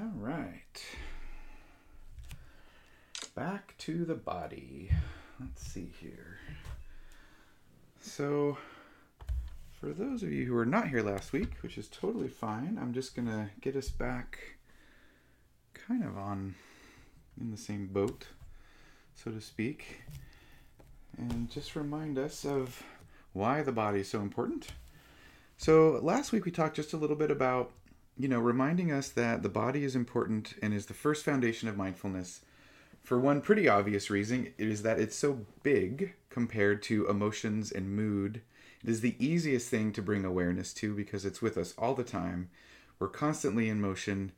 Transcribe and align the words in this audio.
All 0.00 0.12
right. 0.14 0.82
Back 3.34 3.74
to 3.78 4.06
the 4.06 4.14
body. 4.14 4.90
Let's 5.38 5.60
see 5.60 5.92
here. 6.00 6.38
So, 8.00 8.56
for 9.78 9.88
those 9.88 10.22
of 10.22 10.32
you 10.32 10.46
who 10.46 10.54
were 10.54 10.64
not 10.64 10.88
here 10.88 11.02
last 11.02 11.34
week, 11.34 11.50
which 11.60 11.76
is 11.76 11.86
totally 11.88 12.28
fine, 12.28 12.78
I'm 12.80 12.94
just 12.94 13.14
going 13.14 13.28
to 13.28 13.50
get 13.60 13.76
us 13.76 13.90
back 13.90 14.38
kind 15.74 16.02
of 16.02 16.16
on 16.16 16.54
in 17.38 17.50
the 17.50 17.58
same 17.58 17.86
boat, 17.86 18.26
so 19.14 19.30
to 19.30 19.40
speak, 19.40 20.00
and 21.18 21.50
just 21.50 21.76
remind 21.76 22.16
us 22.16 22.46
of 22.46 22.82
why 23.34 23.60
the 23.60 23.72
body 23.72 24.00
is 24.00 24.08
so 24.08 24.20
important. 24.20 24.68
So, 25.58 26.00
last 26.02 26.32
week 26.32 26.46
we 26.46 26.52
talked 26.52 26.76
just 26.76 26.94
a 26.94 26.96
little 26.96 27.16
bit 27.16 27.30
about 27.30 27.72
you 28.20 28.28
know, 28.28 28.38
reminding 28.38 28.92
us 28.92 29.08
that 29.08 29.42
the 29.42 29.48
body 29.48 29.84
is 29.84 29.96
important 29.96 30.54
and 30.62 30.74
is 30.74 30.86
the 30.86 30.94
first 30.94 31.24
foundation 31.24 31.68
of 31.68 31.76
mindfulness 31.76 32.40
for 33.02 33.18
one 33.18 33.40
pretty 33.40 33.68
obvious 33.68 34.10
reason 34.10 34.52
is 34.58 34.82
that 34.82 35.00
it's 35.00 35.16
so 35.16 35.44
big 35.62 36.14
compared 36.28 36.82
to 36.84 37.08
emotions 37.08 37.72
and 37.72 37.96
mood. 37.96 38.42
It 38.82 38.90
is 38.90 39.00
the 39.00 39.16
easiest 39.18 39.68
thing 39.68 39.92
to 39.92 40.02
bring 40.02 40.24
awareness 40.24 40.72
to 40.74 40.94
because 40.94 41.24
it's 41.24 41.42
with 41.42 41.58
us 41.58 41.74
all 41.76 41.94
the 41.94 42.04
time. 42.04 42.50
We're 42.98 43.08
constantly 43.08 43.68
in 43.68 43.80
motion. 43.80 44.32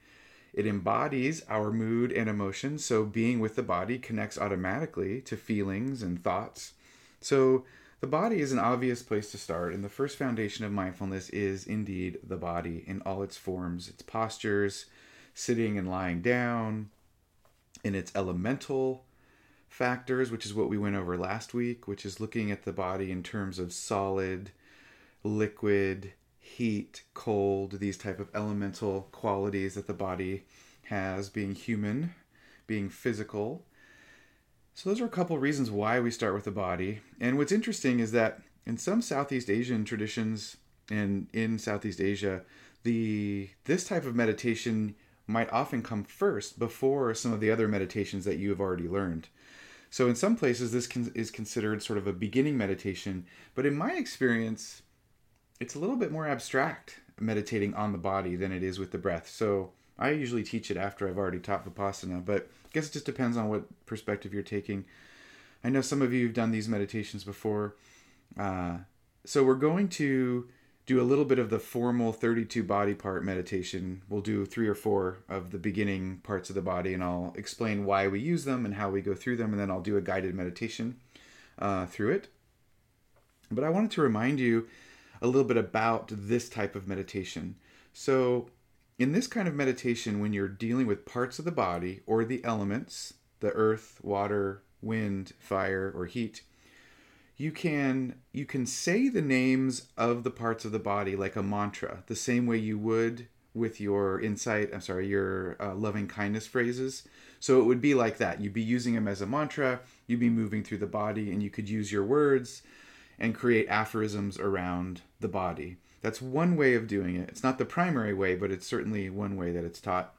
It 0.55 0.67
embodies 0.67 1.43
our 1.49 1.73
mood 1.73 2.13
and 2.13 2.29
emotion, 2.29 2.79
so 2.79 3.05
being 3.05 3.41
with 3.41 3.57
the 3.57 3.63
body 3.63 3.99
connects 3.99 4.39
automatically 4.39 5.21
to 5.23 5.37
feelings 5.37 6.03
and 6.03 6.23
thoughts. 6.23 6.73
So 7.21 7.65
the 8.03 8.09
body 8.09 8.41
is 8.41 8.51
an 8.51 8.59
obvious 8.59 9.01
place 9.01 9.31
to 9.31 9.39
start, 9.39 9.73
and 9.73 9.85
the 9.85 9.89
first 9.89 10.19
foundation 10.19 10.65
of 10.65 10.73
mindfulness 10.73 11.31
is 11.31 11.65
indeed 11.65 12.19
the 12.27 12.37
body 12.37 12.83
in 12.85 13.01
all 13.07 13.23
its 13.23 13.37
forms, 13.37 13.89
its 13.89 14.03
postures, 14.03 14.87
sitting 15.35 15.79
and 15.79 15.89
lying 15.89 16.21
down, 16.21 16.91
in 17.85 17.95
its 17.95 18.11
elemental 18.17 19.05
factors, 19.69 20.33
which 20.33 20.45
is 20.45 20.53
what 20.53 20.69
we 20.69 20.77
went 20.77 20.97
over 20.97 21.17
last 21.17 21.55
week, 21.55 21.87
which 21.87 22.05
is 22.05 22.19
looking 22.19 22.51
at 22.51 22.65
the 22.65 22.73
body 22.73 23.13
in 23.13 23.23
terms 23.23 23.61
of 23.61 23.73
solid, 23.73 24.51
liquid, 25.23 26.13
heat, 26.41 27.05
cold, 27.15 27.79
these 27.79 27.97
type 27.97 28.19
of 28.19 28.35
elemental 28.35 29.09
qualities 29.13 29.75
that 29.75 29.87
the 29.87 29.95
body 29.95 30.43
has, 30.87 31.29
being 31.29 31.55
human, 31.55 32.13
being 32.67 32.89
physical, 32.89 33.65
so 34.75 34.89
those 34.89 35.01
are 35.01 35.07
a 35.07 35.11
couple 35.11 35.39
reasons 35.39 35.71
why 35.71 36.01
we 36.01 36.11
start 36.11 36.35
with 36.35 36.45
the 36.45 36.51
body. 36.51 37.01
And 37.21 37.37
what's 37.37 37.53
interesting 37.53 38.01
is 38.01 38.13
that 38.13 38.41
in 38.67 38.79
some 38.79 39.03
Southeast 39.03 39.51
Asian 39.51 39.85
traditions 39.85 40.57
and 40.91 41.27
in 41.33 41.59
Southeast 41.59 42.01
Asia, 42.01 42.43
the 42.83 43.51
this 43.65 43.85
type 43.85 44.05
of 44.05 44.17
meditation 44.17 44.95
might 45.27 45.53
often 45.53 45.83
come 45.83 46.05
first 46.05 46.59
before 46.59 47.15
some 47.15 47.33
of 47.33 47.41
the 47.41 47.51
other 47.51 47.69
meditations 47.69 48.25
that 48.25 48.39
you 48.39 48.51
have 48.51 48.61
already 48.61 48.89
learned. 48.89 49.29
So 49.91 50.09
in 50.09 50.15
some 50.15 50.37
places 50.37 50.73
this 50.73 50.87
can, 50.87 51.13
is 51.15 51.31
considered 51.31 51.83
sort 51.83 51.99
of 51.99 52.07
a 52.07 52.13
beginning 52.13 52.57
meditation, 52.57 53.27
but 53.55 53.67
in 53.67 53.77
my 53.77 53.93
experience 53.93 54.83
it's 55.61 55.75
a 55.75 55.79
little 55.79 55.97
bit 55.97 56.11
more 56.11 56.27
abstract 56.27 56.99
meditating 57.21 57.75
on 57.75 57.93
the 57.93 57.99
body 57.99 58.37
than 58.37 58.53
it 58.53 58.63
is 58.63 58.79
with 58.79 58.91
the 58.91 58.99
breath. 58.99 59.29
So 59.29 59.73
I 59.99 60.11
usually 60.11 60.43
teach 60.43 60.71
it 60.71 60.77
after 60.77 61.07
I've 61.07 61.19
already 61.19 61.39
taught 61.39 61.65
Vipassana, 61.65 62.25
but 62.25 62.49
guess 62.73 62.89
it 62.89 62.93
just 62.93 63.07
depends 63.07 63.37
on 63.37 63.49
what 63.49 63.87
perspective 63.87 64.33
you're 64.33 64.43
taking. 64.43 64.85
I 65.65 65.69
know 65.69 65.81
some 65.81 66.03
of 66.03 66.13
you 66.13 66.27
have 66.27 66.35
done 66.35 66.51
these 66.51 66.69
meditations 66.69 67.25
before. 67.25 67.77
Uh, 68.39 68.79
so 69.25 69.45
we're 69.45 69.55
going 69.55 69.89
to 69.91 70.49
do 70.85 71.01
a 71.01 71.05
little 71.05 71.25
bit 71.25 71.39
of 71.39 71.51
the 71.51 71.61
formal 71.61 72.13
32 72.13 72.65
body 72.65 72.95
part 72.95 73.25
meditation. 73.25 74.03
We'll 74.09 74.21
do 74.21 74.45
three 74.45 74.67
or 74.67 74.75
four 74.75 75.19
of 75.29 75.53
the 75.53 75.59
beginning 75.59 76.19
parts 76.25 76.49
of 76.49 76.57
the 76.57 76.63
body, 76.63 76.93
and 76.93 77.05
I'll 77.05 77.33
explain 77.37 77.85
why 77.85 78.09
we 78.09 78.19
use 78.19 78.45
them 78.45 78.65
and 78.65 78.75
how 78.75 78.91
we 78.91 79.01
go 79.01 79.15
through 79.15 79.37
them, 79.37 79.53
and 79.53 79.61
then 79.61 79.71
I'll 79.71 79.81
do 79.81 79.97
a 79.97 80.03
guided 80.03 80.35
meditation 80.35 80.97
uh, 81.59 81.87
through 81.87 82.13
it. 82.13 82.29
But 83.51 83.65
I 83.65 83.71
wanted 83.71 83.93
to 83.93 84.03
remind 84.03 84.41
you 84.41 84.67
a 85.21 85.27
little 85.27 85.45
bit 85.45 85.57
about 85.57 86.09
this 86.11 86.49
type 86.49 86.75
of 86.75 86.89
meditation. 86.89 87.57
So, 87.93 88.49
in 89.03 89.11
this 89.11 89.27
kind 89.27 89.49
of 89.49 89.55
meditation, 89.55 90.21
when 90.21 90.33
you're 90.33 90.47
dealing 90.47 90.87
with 90.87 91.05
parts 91.05 91.41
of 91.41 91.45
the 91.45 91.51
body 91.51 92.03
or 92.07 92.25
the 92.25 92.45
elements, 92.45 93.15
the 93.41 93.51
earth, 93.51 93.99
water, 94.01 94.63
wind, 94.81 95.33
fire, 95.41 95.93
or 95.93 96.07
heat, 96.07 96.43
you 97.37 97.51
can 97.51 98.15
you 98.31 98.45
can 98.45 98.65
say 98.65 99.09
the 99.09 99.21
names 99.21 99.89
of 99.99 100.23
the 100.23 100.31
parts 100.31 100.65
of 100.65 100.71
the 100.71 100.79
body 100.79 101.17
like 101.17 101.35
a 101.35 101.43
mantra, 101.43 102.05
the 102.07 102.15
same 102.15 102.47
way 102.47 102.59
you 102.59 102.79
would 102.79 103.27
with 103.55 103.81
your 103.81 104.21
insight. 104.21 104.73
I'm 104.73 104.81
sorry, 104.81 105.09
your 105.09 105.57
uh, 105.59 105.75
loving 105.75 106.07
kindness 106.07 106.47
phrases. 106.47 107.03
So 107.41 107.61
it 107.61 107.65
would 107.65 107.81
be 107.81 107.95
like 107.95 108.19
that. 108.19 108.41
You'd 108.41 108.53
be 108.53 108.63
using 108.63 108.95
them 108.95 109.09
as 109.09 109.21
a 109.21 109.27
mantra. 109.27 109.81
You'd 110.07 110.21
be 110.21 110.31
moving 110.31 110.63
through 110.63 110.79
the 110.79 110.87
body, 110.87 111.33
and 111.33 111.43
you 111.43 111.51
could 111.51 111.69
use 111.69 111.91
your 111.91 112.05
words 112.05 112.63
and 113.19 113.35
create 113.35 113.67
aphorisms 113.69 114.39
around 114.39 115.03
the 115.19 115.27
body. 115.27 115.79
That's 116.03 116.21
one 116.21 116.57
way 116.57 116.75
of 116.75 116.89
doing 116.89 117.17
it. 117.17 117.29
It's 117.29 117.45
not 117.45 117.59
the 117.59 117.65
primary 117.65 118.13
way, 118.13 118.35
but 118.35 118.51
it's 118.51 118.67
certainly 118.67 119.09
one 119.09 119.37
way 119.37 119.53
that 119.53 119.65
it's 119.65 119.81
taught. 119.81 120.15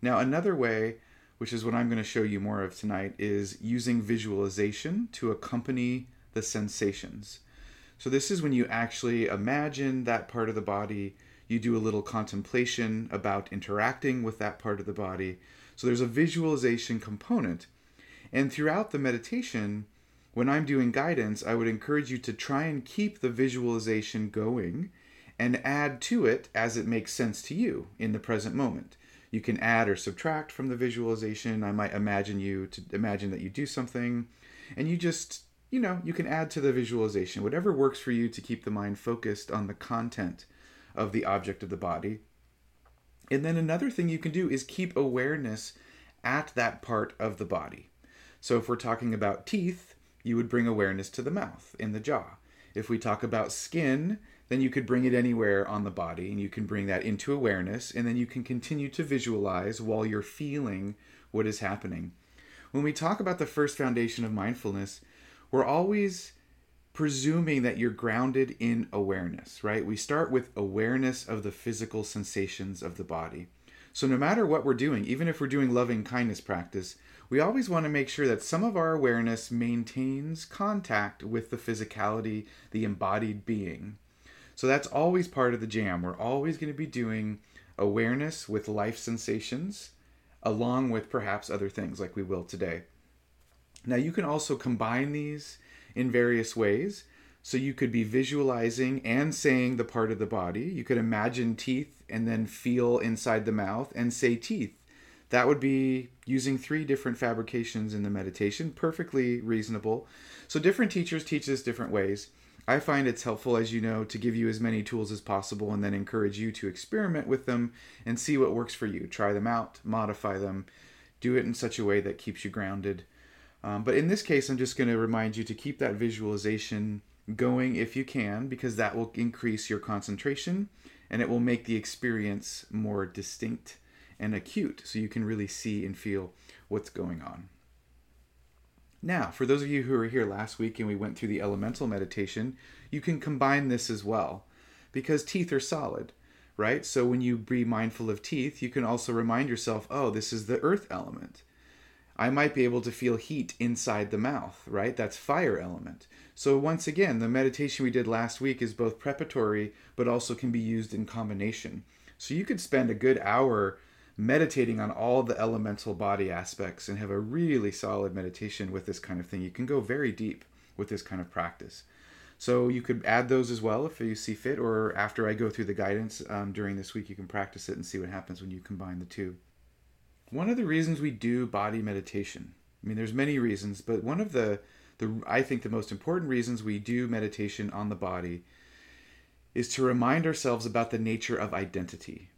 Now, 0.00 0.18
another 0.18 0.54
way, 0.54 0.96
which 1.38 1.52
is 1.52 1.64
what 1.64 1.74
I'm 1.74 1.88
going 1.88 1.98
to 1.98 2.04
show 2.04 2.22
you 2.22 2.38
more 2.38 2.62
of 2.62 2.78
tonight, 2.78 3.14
is 3.18 3.58
using 3.60 4.00
visualization 4.00 5.08
to 5.12 5.32
accompany 5.32 6.06
the 6.34 6.42
sensations. 6.42 7.40
So, 7.98 8.08
this 8.08 8.30
is 8.30 8.42
when 8.42 8.52
you 8.52 8.66
actually 8.66 9.26
imagine 9.26 10.04
that 10.04 10.28
part 10.28 10.48
of 10.48 10.54
the 10.54 10.60
body, 10.60 11.16
you 11.48 11.58
do 11.58 11.76
a 11.76 11.78
little 11.78 12.02
contemplation 12.02 13.08
about 13.10 13.52
interacting 13.52 14.22
with 14.22 14.38
that 14.38 14.58
part 14.60 14.78
of 14.78 14.86
the 14.86 14.92
body. 14.92 15.38
So, 15.74 15.88
there's 15.88 16.00
a 16.00 16.06
visualization 16.06 17.00
component. 17.00 17.66
And 18.32 18.52
throughout 18.52 18.92
the 18.92 18.98
meditation, 19.00 19.86
when 20.32 20.48
I'm 20.48 20.64
doing 20.64 20.92
guidance, 20.92 21.44
I 21.44 21.54
would 21.54 21.68
encourage 21.68 22.10
you 22.10 22.18
to 22.18 22.32
try 22.32 22.64
and 22.64 22.84
keep 22.84 23.20
the 23.20 23.30
visualization 23.30 24.30
going 24.30 24.90
and 25.38 25.64
add 25.64 26.00
to 26.02 26.26
it 26.26 26.48
as 26.54 26.76
it 26.76 26.86
makes 26.86 27.12
sense 27.12 27.42
to 27.42 27.54
you 27.54 27.88
in 27.98 28.12
the 28.12 28.18
present 28.18 28.54
moment. 28.54 28.96
You 29.30 29.40
can 29.40 29.58
add 29.58 29.88
or 29.88 29.96
subtract 29.96 30.52
from 30.52 30.68
the 30.68 30.76
visualization. 30.76 31.64
I 31.64 31.72
might 31.72 31.92
imagine 31.92 32.38
you 32.38 32.66
to 32.68 32.82
imagine 32.92 33.30
that 33.32 33.40
you 33.40 33.50
do 33.50 33.66
something, 33.66 34.28
and 34.76 34.88
you 34.88 34.96
just, 34.96 35.42
you 35.70 35.80
know, 35.80 36.00
you 36.04 36.12
can 36.12 36.28
add 36.28 36.50
to 36.52 36.60
the 36.60 36.72
visualization. 36.72 37.42
Whatever 37.42 37.72
works 37.72 37.98
for 37.98 38.12
you 38.12 38.28
to 38.28 38.40
keep 38.40 38.64
the 38.64 38.70
mind 38.70 38.98
focused 38.98 39.50
on 39.50 39.66
the 39.66 39.74
content 39.74 40.46
of 40.94 41.10
the 41.10 41.24
object 41.24 41.64
of 41.64 41.70
the 41.70 41.76
body. 41.76 42.20
And 43.30 43.44
then 43.44 43.56
another 43.56 43.90
thing 43.90 44.08
you 44.08 44.18
can 44.18 44.30
do 44.32 44.48
is 44.48 44.62
keep 44.62 44.96
awareness 44.96 45.72
at 46.22 46.52
that 46.54 46.80
part 46.80 47.12
of 47.18 47.38
the 47.38 47.44
body. 47.44 47.90
So 48.40 48.58
if 48.58 48.68
we're 48.68 48.76
talking 48.76 49.12
about 49.12 49.46
teeth, 49.46 49.94
you 50.22 50.36
would 50.36 50.48
bring 50.48 50.66
awareness 50.66 51.10
to 51.10 51.22
the 51.22 51.30
mouth, 51.30 51.74
in 51.78 51.92
the 51.92 52.00
jaw. 52.00 52.36
If 52.74 52.88
we 52.88 52.98
talk 52.98 53.22
about 53.22 53.52
skin, 53.52 54.18
then 54.48 54.60
you 54.60 54.70
could 54.70 54.86
bring 54.86 55.04
it 55.04 55.14
anywhere 55.14 55.66
on 55.66 55.84
the 55.84 55.90
body 55.90 56.30
and 56.30 56.40
you 56.40 56.48
can 56.48 56.66
bring 56.66 56.86
that 56.86 57.02
into 57.02 57.32
awareness 57.32 57.90
and 57.90 58.06
then 58.06 58.16
you 58.16 58.26
can 58.26 58.44
continue 58.44 58.88
to 58.88 59.02
visualize 59.02 59.80
while 59.80 60.04
you're 60.04 60.22
feeling 60.22 60.94
what 61.30 61.46
is 61.46 61.60
happening. 61.60 62.12
When 62.72 62.84
we 62.84 62.92
talk 62.92 63.20
about 63.20 63.38
the 63.38 63.46
first 63.46 63.78
foundation 63.78 64.24
of 64.24 64.32
mindfulness, 64.32 65.00
we're 65.50 65.64
always 65.64 66.32
presuming 66.92 67.62
that 67.62 67.78
you're 67.78 67.90
grounded 67.90 68.56
in 68.58 68.88
awareness, 68.92 69.64
right? 69.64 69.84
We 69.84 69.96
start 69.96 70.30
with 70.30 70.56
awareness 70.56 71.26
of 71.26 71.42
the 71.42 71.50
physical 71.50 72.04
sensations 72.04 72.82
of 72.82 72.96
the 72.96 73.04
body. 73.04 73.48
So, 73.92 74.06
no 74.06 74.16
matter 74.16 74.44
what 74.44 74.64
we're 74.64 74.74
doing, 74.74 75.04
even 75.04 75.28
if 75.28 75.40
we're 75.40 75.46
doing 75.46 75.72
loving 75.72 76.02
kindness 76.02 76.40
practice, 76.40 76.96
we 77.30 77.40
always 77.40 77.68
want 77.68 77.84
to 77.84 77.90
make 77.90 78.08
sure 78.08 78.26
that 78.26 78.42
some 78.42 78.64
of 78.64 78.76
our 78.76 78.92
awareness 78.92 79.50
maintains 79.50 80.44
contact 80.44 81.22
with 81.22 81.50
the 81.50 81.56
physicality, 81.56 82.46
the 82.70 82.84
embodied 82.84 83.46
being. 83.46 83.98
So 84.54 84.66
that's 84.66 84.86
always 84.86 85.28
part 85.28 85.54
of 85.54 85.60
the 85.60 85.66
jam. 85.66 86.02
We're 86.02 86.18
always 86.18 86.56
going 86.56 86.72
to 86.72 86.76
be 86.76 86.86
doing 86.86 87.40
awareness 87.76 88.48
with 88.48 88.68
life 88.68 88.98
sensations, 88.98 89.90
along 90.42 90.90
with 90.90 91.10
perhaps 91.10 91.50
other 91.50 91.68
things 91.68 91.98
like 91.98 92.16
we 92.16 92.22
will 92.22 92.44
today. 92.44 92.82
Now, 93.86 93.96
you 93.96 94.12
can 94.12 94.24
also 94.24 94.56
combine 94.56 95.12
these 95.12 95.58
in 95.94 96.10
various 96.10 96.56
ways. 96.56 97.04
So 97.42 97.58
you 97.58 97.74
could 97.74 97.92
be 97.92 98.04
visualizing 98.04 99.04
and 99.04 99.34
saying 99.34 99.76
the 99.76 99.84
part 99.84 100.10
of 100.10 100.18
the 100.18 100.24
body. 100.24 100.62
You 100.62 100.82
could 100.82 100.96
imagine 100.96 101.56
teeth 101.56 102.02
and 102.08 102.26
then 102.26 102.46
feel 102.46 102.98
inside 102.98 103.44
the 103.44 103.52
mouth 103.52 103.92
and 103.94 104.14
say 104.14 104.36
teeth. 104.36 104.74
That 105.34 105.48
would 105.48 105.58
be 105.58 106.10
using 106.26 106.58
three 106.58 106.84
different 106.84 107.18
fabrications 107.18 107.92
in 107.92 108.04
the 108.04 108.08
meditation, 108.08 108.70
perfectly 108.70 109.40
reasonable. 109.40 110.06
So 110.46 110.60
different 110.60 110.92
teachers 110.92 111.24
teach 111.24 111.46
this 111.46 111.60
different 111.60 111.90
ways. 111.90 112.28
I 112.68 112.78
find 112.78 113.08
it's 113.08 113.24
helpful, 113.24 113.56
as 113.56 113.72
you 113.72 113.80
know, 113.80 114.04
to 114.04 114.16
give 114.16 114.36
you 114.36 114.48
as 114.48 114.60
many 114.60 114.84
tools 114.84 115.10
as 115.10 115.20
possible 115.20 115.72
and 115.72 115.82
then 115.82 115.92
encourage 115.92 116.38
you 116.38 116.52
to 116.52 116.68
experiment 116.68 117.26
with 117.26 117.46
them 117.46 117.72
and 118.06 118.16
see 118.16 118.38
what 118.38 118.54
works 118.54 118.74
for 118.74 118.86
you. 118.86 119.08
Try 119.08 119.32
them 119.32 119.48
out, 119.48 119.80
modify 119.82 120.38
them, 120.38 120.66
do 121.20 121.34
it 121.34 121.44
in 121.44 121.52
such 121.52 121.80
a 121.80 121.84
way 121.84 122.00
that 122.00 122.16
keeps 122.16 122.44
you 122.44 122.50
grounded. 122.52 123.02
Um, 123.64 123.82
but 123.82 123.96
in 123.96 124.06
this 124.06 124.22
case, 124.22 124.48
I'm 124.48 124.56
just 124.56 124.76
going 124.76 124.88
to 124.88 124.96
remind 124.96 125.36
you 125.36 125.42
to 125.42 125.52
keep 125.52 125.80
that 125.80 125.94
visualization 125.94 127.02
going 127.34 127.74
if 127.74 127.96
you 127.96 128.04
can, 128.04 128.46
because 128.46 128.76
that 128.76 128.94
will 128.94 129.10
increase 129.16 129.68
your 129.68 129.80
concentration 129.80 130.68
and 131.10 131.20
it 131.20 131.28
will 131.28 131.40
make 131.40 131.64
the 131.64 131.74
experience 131.74 132.66
more 132.70 133.04
distinct 133.04 133.78
and 134.24 134.34
acute 134.34 134.82
so 134.84 134.98
you 134.98 135.08
can 135.08 135.24
really 135.24 135.46
see 135.46 135.84
and 135.84 135.96
feel 135.96 136.32
what's 136.68 136.90
going 136.90 137.22
on. 137.22 137.48
Now, 139.02 139.30
for 139.30 139.44
those 139.44 139.60
of 139.60 139.68
you 139.68 139.82
who 139.82 139.92
were 139.92 140.06
here 140.06 140.24
last 140.24 140.58
week 140.58 140.78
and 140.78 140.88
we 140.88 140.96
went 140.96 141.18
through 141.18 141.28
the 141.28 141.42
elemental 141.42 141.86
meditation, 141.86 142.56
you 142.90 143.02
can 143.02 143.20
combine 143.20 143.68
this 143.68 143.90
as 143.90 144.02
well 144.02 144.46
because 144.92 145.22
teeth 145.22 145.52
are 145.52 145.60
solid, 145.60 146.12
right? 146.56 146.86
So 146.86 147.04
when 147.04 147.20
you 147.20 147.36
be 147.36 147.66
mindful 147.66 148.08
of 148.08 148.22
teeth, 148.22 148.62
you 148.62 148.70
can 148.70 148.82
also 148.82 149.12
remind 149.12 149.50
yourself, 149.50 149.86
oh, 149.90 150.08
this 150.08 150.32
is 150.32 150.46
the 150.46 150.58
earth 150.60 150.86
element. 150.90 151.42
I 152.16 152.30
might 152.30 152.54
be 152.54 152.64
able 152.64 152.80
to 152.80 152.92
feel 152.92 153.16
heat 153.16 153.54
inside 153.58 154.10
the 154.10 154.18
mouth, 154.18 154.62
right? 154.66 154.96
That's 154.96 155.16
fire 155.16 155.58
element. 155.58 156.06
So 156.34 156.56
once 156.56 156.86
again, 156.86 157.18
the 157.18 157.28
meditation 157.28 157.84
we 157.84 157.90
did 157.90 158.06
last 158.06 158.40
week 158.40 158.62
is 158.62 158.72
both 158.72 158.98
preparatory 158.98 159.74
but 159.96 160.08
also 160.08 160.34
can 160.34 160.50
be 160.50 160.60
used 160.60 160.94
in 160.94 161.04
combination. 161.04 161.84
So 162.16 162.32
you 162.32 162.44
could 162.46 162.60
spend 162.60 162.88
a 162.88 162.94
good 162.94 163.18
hour 163.18 163.78
meditating 164.16 164.78
on 164.78 164.90
all 164.90 165.22
the 165.22 165.38
elemental 165.38 165.94
body 165.94 166.30
aspects 166.30 166.88
and 166.88 166.98
have 166.98 167.10
a 167.10 167.18
really 167.18 167.72
solid 167.72 168.14
meditation 168.14 168.70
with 168.70 168.86
this 168.86 168.98
kind 168.98 169.18
of 169.18 169.26
thing. 169.26 169.42
You 169.42 169.50
can 169.50 169.66
go 169.66 169.80
very 169.80 170.12
deep 170.12 170.44
with 170.76 170.88
this 170.88 171.02
kind 171.02 171.20
of 171.20 171.30
practice. 171.30 171.82
So 172.38 172.68
you 172.68 172.82
could 172.82 173.04
add 173.04 173.28
those 173.28 173.50
as 173.50 173.62
well 173.62 173.86
if 173.86 174.00
you 174.00 174.14
see 174.14 174.34
fit, 174.34 174.58
or 174.58 174.94
after 174.96 175.28
I 175.28 175.34
go 175.34 175.48
through 175.50 175.66
the 175.66 175.74
guidance 175.74 176.22
um, 176.28 176.52
during 176.52 176.76
this 176.76 176.94
week, 176.94 177.08
you 177.08 177.14
can 177.14 177.26
practice 177.26 177.68
it 177.68 177.76
and 177.76 177.86
see 177.86 177.98
what 177.98 178.08
happens 178.08 178.40
when 178.40 178.50
you 178.50 178.60
combine 178.60 178.98
the 178.98 179.04
two. 179.04 179.36
One 180.30 180.48
of 180.48 180.56
the 180.56 180.66
reasons 180.66 181.00
we 181.00 181.10
do 181.10 181.46
body 181.46 181.80
meditation, 181.80 182.54
I 182.82 182.88
mean, 182.88 182.96
there's 182.96 183.12
many 183.12 183.38
reasons, 183.38 183.80
but 183.80 184.02
one 184.02 184.20
of 184.20 184.32
the, 184.32 184.60
the 184.98 185.22
I 185.26 185.42
think 185.42 185.62
the 185.62 185.68
most 185.68 185.92
important 185.92 186.28
reasons 186.28 186.62
we 186.62 186.78
do 186.78 187.06
meditation 187.06 187.70
on 187.70 187.88
the 187.88 187.94
body 187.94 188.42
is 189.54 189.72
to 189.74 189.84
remind 189.84 190.26
ourselves 190.26 190.66
about 190.66 190.90
the 190.90 190.98
nature 190.98 191.36
of 191.36 191.54
identity 191.54 192.30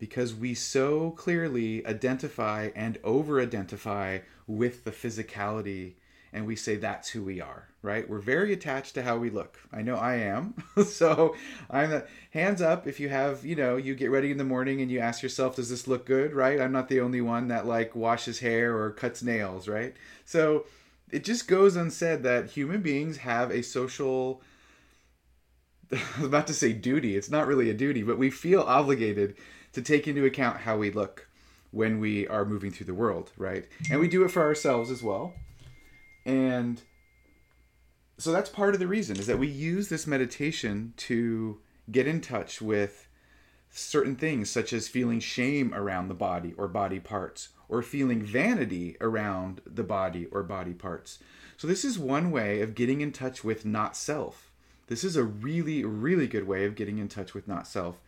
because 0.00 0.34
we 0.34 0.54
so 0.54 1.12
clearly 1.12 1.86
identify 1.86 2.70
and 2.74 2.98
over 3.04 3.40
identify 3.40 4.18
with 4.48 4.82
the 4.82 4.90
physicality 4.90 5.94
and 6.32 6.46
we 6.46 6.56
say 6.56 6.74
that's 6.74 7.10
who 7.10 7.22
we 7.22 7.40
are 7.40 7.70
right? 7.82 8.08
We're 8.08 8.18
very 8.18 8.52
attached 8.52 8.94
to 8.94 9.02
how 9.02 9.16
we 9.16 9.30
look. 9.30 9.58
I 9.72 9.82
know 9.82 9.96
i 9.96 10.16
am. 10.16 10.54
So 10.84 11.34
i'm 11.70 11.92
a, 11.92 12.04
hands 12.32 12.60
up 12.60 12.86
if 12.86 13.00
you 13.00 13.08
have 13.08 13.44
you 13.44 13.56
know 13.56 13.76
you 13.76 13.94
get 13.94 14.10
ready 14.10 14.30
in 14.30 14.38
the 14.38 14.44
morning 14.44 14.80
and 14.80 14.90
you 14.90 14.98
ask 14.98 15.22
yourself 15.22 15.56
does 15.56 15.70
this 15.70 15.88
look 15.88 16.06
good? 16.06 16.32
Right? 16.32 16.60
I'm 16.60 16.72
not 16.72 16.88
the 16.88 17.00
only 17.00 17.20
one 17.20 17.48
that 17.48 17.66
like 17.66 17.94
washes 17.94 18.40
hair 18.40 18.76
or 18.76 18.90
cuts 18.90 19.22
nails 19.22 19.68
right? 19.68 19.94
So 20.24 20.66
it 21.10 21.24
just 21.24 21.48
goes 21.48 21.76
unsaid 21.76 22.22
that 22.22 22.50
human 22.50 22.82
beings 22.82 23.18
have 23.18 23.50
a 23.50 23.62
social 23.62 24.42
I 25.92 25.98
was 26.18 26.26
about 26.26 26.46
to 26.48 26.54
say 26.54 26.72
duty. 26.72 27.16
It's 27.16 27.30
not 27.30 27.46
really 27.46 27.70
a 27.70 27.74
duty, 27.74 28.02
but 28.02 28.18
we 28.18 28.30
feel 28.30 28.60
obligated 28.60 29.36
to 29.72 29.82
take 29.82 30.08
into 30.08 30.24
account 30.24 30.58
how 30.58 30.76
we 30.76 30.90
look 30.90 31.28
when 31.70 32.00
we 32.00 32.26
are 32.26 32.44
moving 32.44 32.70
through 32.70 32.86
the 32.86 32.94
world, 32.94 33.30
right? 33.36 33.66
And 33.90 34.00
we 34.00 34.08
do 34.08 34.24
it 34.24 34.30
for 34.30 34.42
ourselves 34.42 34.90
as 34.90 35.02
well. 35.02 35.34
And 36.26 36.82
so 38.18 38.32
that's 38.32 38.50
part 38.50 38.74
of 38.74 38.80
the 38.80 38.86
reason 38.86 39.18
is 39.18 39.26
that 39.26 39.38
we 39.38 39.46
use 39.46 39.88
this 39.88 40.06
meditation 40.06 40.92
to 40.98 41.58
get 41.90 42.06
in 42.06 42.20
touch 42.20 42.60
with 42.60 43.08
certain 43.70 44.16
things 44.16 44.50
such 44.50 44.72
as 44.72 44.88
feeling 44.88 45.20
shame 45.20 45.72
around 45.72 46.08
the 46.08 46.14
body 46.14 46.52
or 46.58 46.66
body 46.68 46.98
parts 46.98 47.50
or 47.68 47.82
feeling 47.82 48.20
vanity 48.20 48.96
around 49.00 49.60
the 49.64 49.84
body 49.84 50.26
or 50.26 50.42
body 50.42 50.74
parts. 50.74 51.20
So 51.56 51.68
this 51.68 51.84
is 51.84 51.98
one 51.98 52.30
way 52.30 52.60
of 52.62 52.74
getting 52.74 53.00
in 53.00 53.12
touch 53.12 53.44
with 53.44 53.64
not 53.64 53.96
self. 53.96 54.50
This 54.88 55.04
is 55.04 55.14
a 55.14 55.22
really 55.22 55.84
really 55.84 56.26
good 56.26 56.48
way 56.48 56.64
of 56.64 56.74
getting 56.74 56.98
in 56.98 57.08
touch 57.08 57.32
with 57.32 57.46
not 57.46 57.66
self 57.66 58.00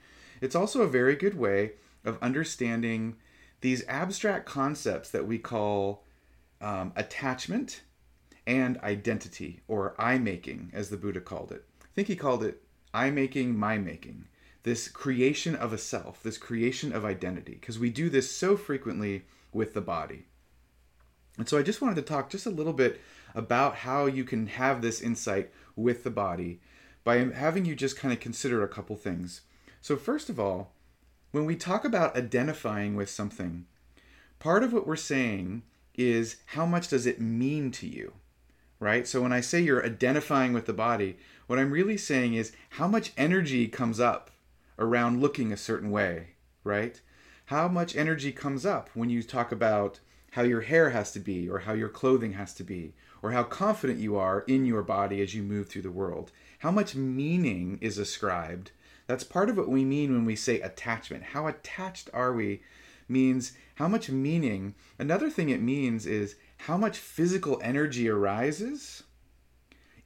it's 0.42 0.54
also 0.54 0.82
a 0.82 0.88
very 0.88 1.16
good 1.16 1.38
way 1.38 1.72
of 2.04 2.18
understanding 2.20 3.16
these 3.60 3.86
abstract 3.86 4.44
concepts 4.44 5.08
that 5.10 5.26
we 5.26 5.38
call 5.38 6.04
um, 6.60 6.92
attachment 6.96 7.82
and 8.46 8.76
identity, 8.78 9.60
or 9.68 9.94
I 9.98 10.18
making, 10.18 10.72
as 10.74 10.90
the 10.90 10.96
Buddha 10.96 11.20
called 11.20 11.52
it. 11.52 11.64
I 11.80 11.86
think 11.94 12.08
he 12.08 12.16
called 12.16 12.42
it 12.42 12.60
I 12.92 13.10
making, 13.10 13.56
my 13.56 13.78
making. 13.78 14.26
This 14.64 14.88
creation 14.88 15.54
of 15.54 15.72
a 15.72 15.78
self, 15.78 16.22
this 16.22 16.38
creation 16.38 16.92
of 16.92 17.04
identity, 17.04 17.54
because 17.54 17.78
we 17.78 17.90
do 17.90 18.10
this 18.10 18.30
so 18.30 18.56
frequently 18.56 19.24
with 19.52 19.74
the 19.74 19.80
body. 19.80 20.26
And 21.38 21.48
so 21.48 21.56
I 21.56 21.62
just 21.62 21.80
wanted 21.80 21.96
to 21.96 22.02
talk 22.02 22.30
just 22.30 22.46
a 22.46 22.50
little 22.50 22.72
bit 22.72 23.00
about 23.34 23.76
how 23.76 24.06
you 24.06 24.24
can 24.24 24.48
have 24.48 24.82
this 24.82 25.00
insight 25.00 25.50
with 25.76 26.04
the 26.04 26.10
body 26.10 26.60
by 27.04 27.16
having 27.18 27.64
you 27.64 27.74
just 27.74 27.96
kind 27.96 28.12
of 28.12 28.20
consider 28.20 28.62
a 28.62 28.68
couple 28.68 28.96
things. 28.96 29.42
So, 29.82 29.96
first 29.96 30.30
of 30.30 30.38
all, 30.38 30.70
when 31.32 31.44
we 31.44 31.56
talk 31.56 31.84
about 31.84 32.16
identifying 32.16 32.94
with 32.94 33.10
something, 33.10 33.66
part 34.38 34.62
of 34.62 34.72
what 34.72 34.86
we're 34.86 34.94
saying 34.94 35.64
is 35.96 36.36
how 36.46 36.64
much 36.64 36.86
does 36.86 37.04
it 37.04 37.20
mean 37.20 37.72
to 37.72 37.88
you? 37.88 38.12
Right? 38.78 39.08
So, 39.08 39.20
when 39.20 39.32
I 39.32 39.40
say 39.40 39.60
you're 39.60 39.84
identifying 39.84 40.52
with 40.52 40.66
the 40.66 40.72
body, 40.72 41.16
what 41.48 41.58
I'm 41.58 41.72
really 41.72 41.96
saying 41.96 42.34
is 42.34 42.52
how 42.70 42.86
much 42.86 43.12
energy 43.16 43.66
comes 43.66 43.98
up 43.98 44.30
around 44.78 45.20
looking 45.20 45.52
a 45.52 45.56
certain 45.56 45.90
way, 45.90 46.28
right? 46.62 47.00
How 47.46 47.66
much 47.66 47.96
energy 47.96 48.30
comes 48.30 48.64
up 48.64 48.88
when 48.94 49.10
you 49.10 49.20
talk 49.24 49.50
about 49.50 49.98
how 50.30 50.42
your 50.42 50.60
hair 50.60 50.90
has 50.90 51.10
to 51.12 51.18
be, 51.18 51.48
or 51.48 51.58
how 51.58 51.72
your 51.72 51.88
clothing 51.88 52.34
has 52.34 52.54
to 52.54 52.62
be, 52.62 52.94
or 53.20 53.32
how 53.32 53.42
confident 53.42 53.98
you 53.98 54.16
are 54.16 54.44
in 54.46 54.64
your 54.64 54.82
body 54.84 55.20
as 55.20 55.34
you 55.34 55.42
move 55.42 55.68
through 55.68 55.82
the 55.82 55.90
world? 55.90 56.30
How 56.60 56.70
much 56.70 56.94
meaning 56.94 57.78
is 57.80 57.98
ascribed 57.98 58.70
that's 59.12 59.24
part 59.24 59.50
of 59.50 59.58
what 59.58 59.68
we 59.68 59.84
mean 59.84 60.14
when 60.14 60.24
we 60.24 60.34
say 60.34 60.58
attachment. 60.62 61.22
How 61.22 61.46
attached 61.46 62.08
are 62.14 62.32
we 62.32 62.62
means 63.06 63.52
how 63.74 63.86
much 63.86 64.08
meaning. 64.08 64.74
Another 64.98 65.28
thing 65.28 65.50
it 65.50 65.60
means 65.60 66.06
is 66.06 66.36
how 66.56 66.78
much 66.78 66.96
physical 66.96 67.60
energy 67.62 68.08
arises 68.08 69.02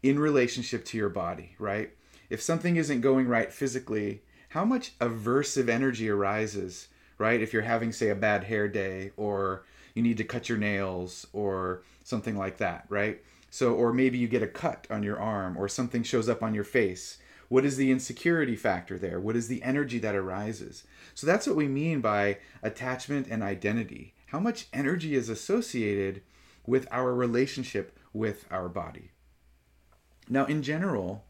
in 0.02 0.18
relationship 0.18 0.84
to 0.86 0.98
your 0.98 1.08
body, 1.08 1.54
right? 1.60 1.90
If 2.30 2.42
something 2.42 2.74
isn't 2.74 3.00
going 3.00 3.28
right 3.28 3.52
physically, 3.52 4.22
how 4.48 4.64
much 4.64 4.98
aversive 4.98 5.68
energy 5.68 6.10
arises, 6.10 6.88
right? 7.16 7.40
If 7.40 7.52
you're 7.52 7.62
having, 7.62 7.92
say, 7.92 8.08
a 8.08 8.16
bad 8.16 8.42
hair 8.42 8.66
day 8.66 9.12
or 9.16 9.66
you 9.94 10.02
need 10.02 10.16
to 10.16 10.24
cut 10.24 10.48
your 10.48 10.58
nails 10.58 11.28
or 11.32 11.84
something 12.02 12.36
like 12.36 12.56
that, 12.56 12.86
right? 12.88 13.22
So, 13.50 13.72
or 13.72 13.92
maybe 13.92 14.18
you 14.18 14.26
get 14.26 14.42
a 14.42 14.48
cut 14.48 14.88
on 14.90 15.04
your 15.04 15.20
arm 15.20 15.56
or 15.56 15.68
something 15.68 16.02
shows 16.02 16.28
up 16.28 16.42
on 16.42 16.54
your 16.54 16.64
face 16.64 17.18
what 17.48 17.64
is 17.64 17.76
the 17.76 17.90
insecurity 17.90 18.56
factor 18.56 18.98
there? 18.98 19.20
What 19.20 19.36
is 19.36 19.48
the 19.48 19.62
energy 19.62 19.98
that 20.00 20.14
arises? 20.14 20.84
So 21.14 21.26
that's 21.26 21.46
what 21.46 21.56
we 21.56 21.68
mean 21.68 22.00
by 22.00 22.38
attachment 22.62 23.28
and 23.28 23.42
identity. 23.42 24.14
How 24.26 24.40
much 24.40 24.66
energy 24.72 25.14
is 25.14 25.28
associated 25.28 26.22
with 26.66 26.88
our 26.90 27.14
relationship 27.14 27.96
with 28.12 28.46
our 28.50 28.68
body? 28.68 29.12
Now, 30.28 30.44
in 30.46 30.62
general, 30.62 31.24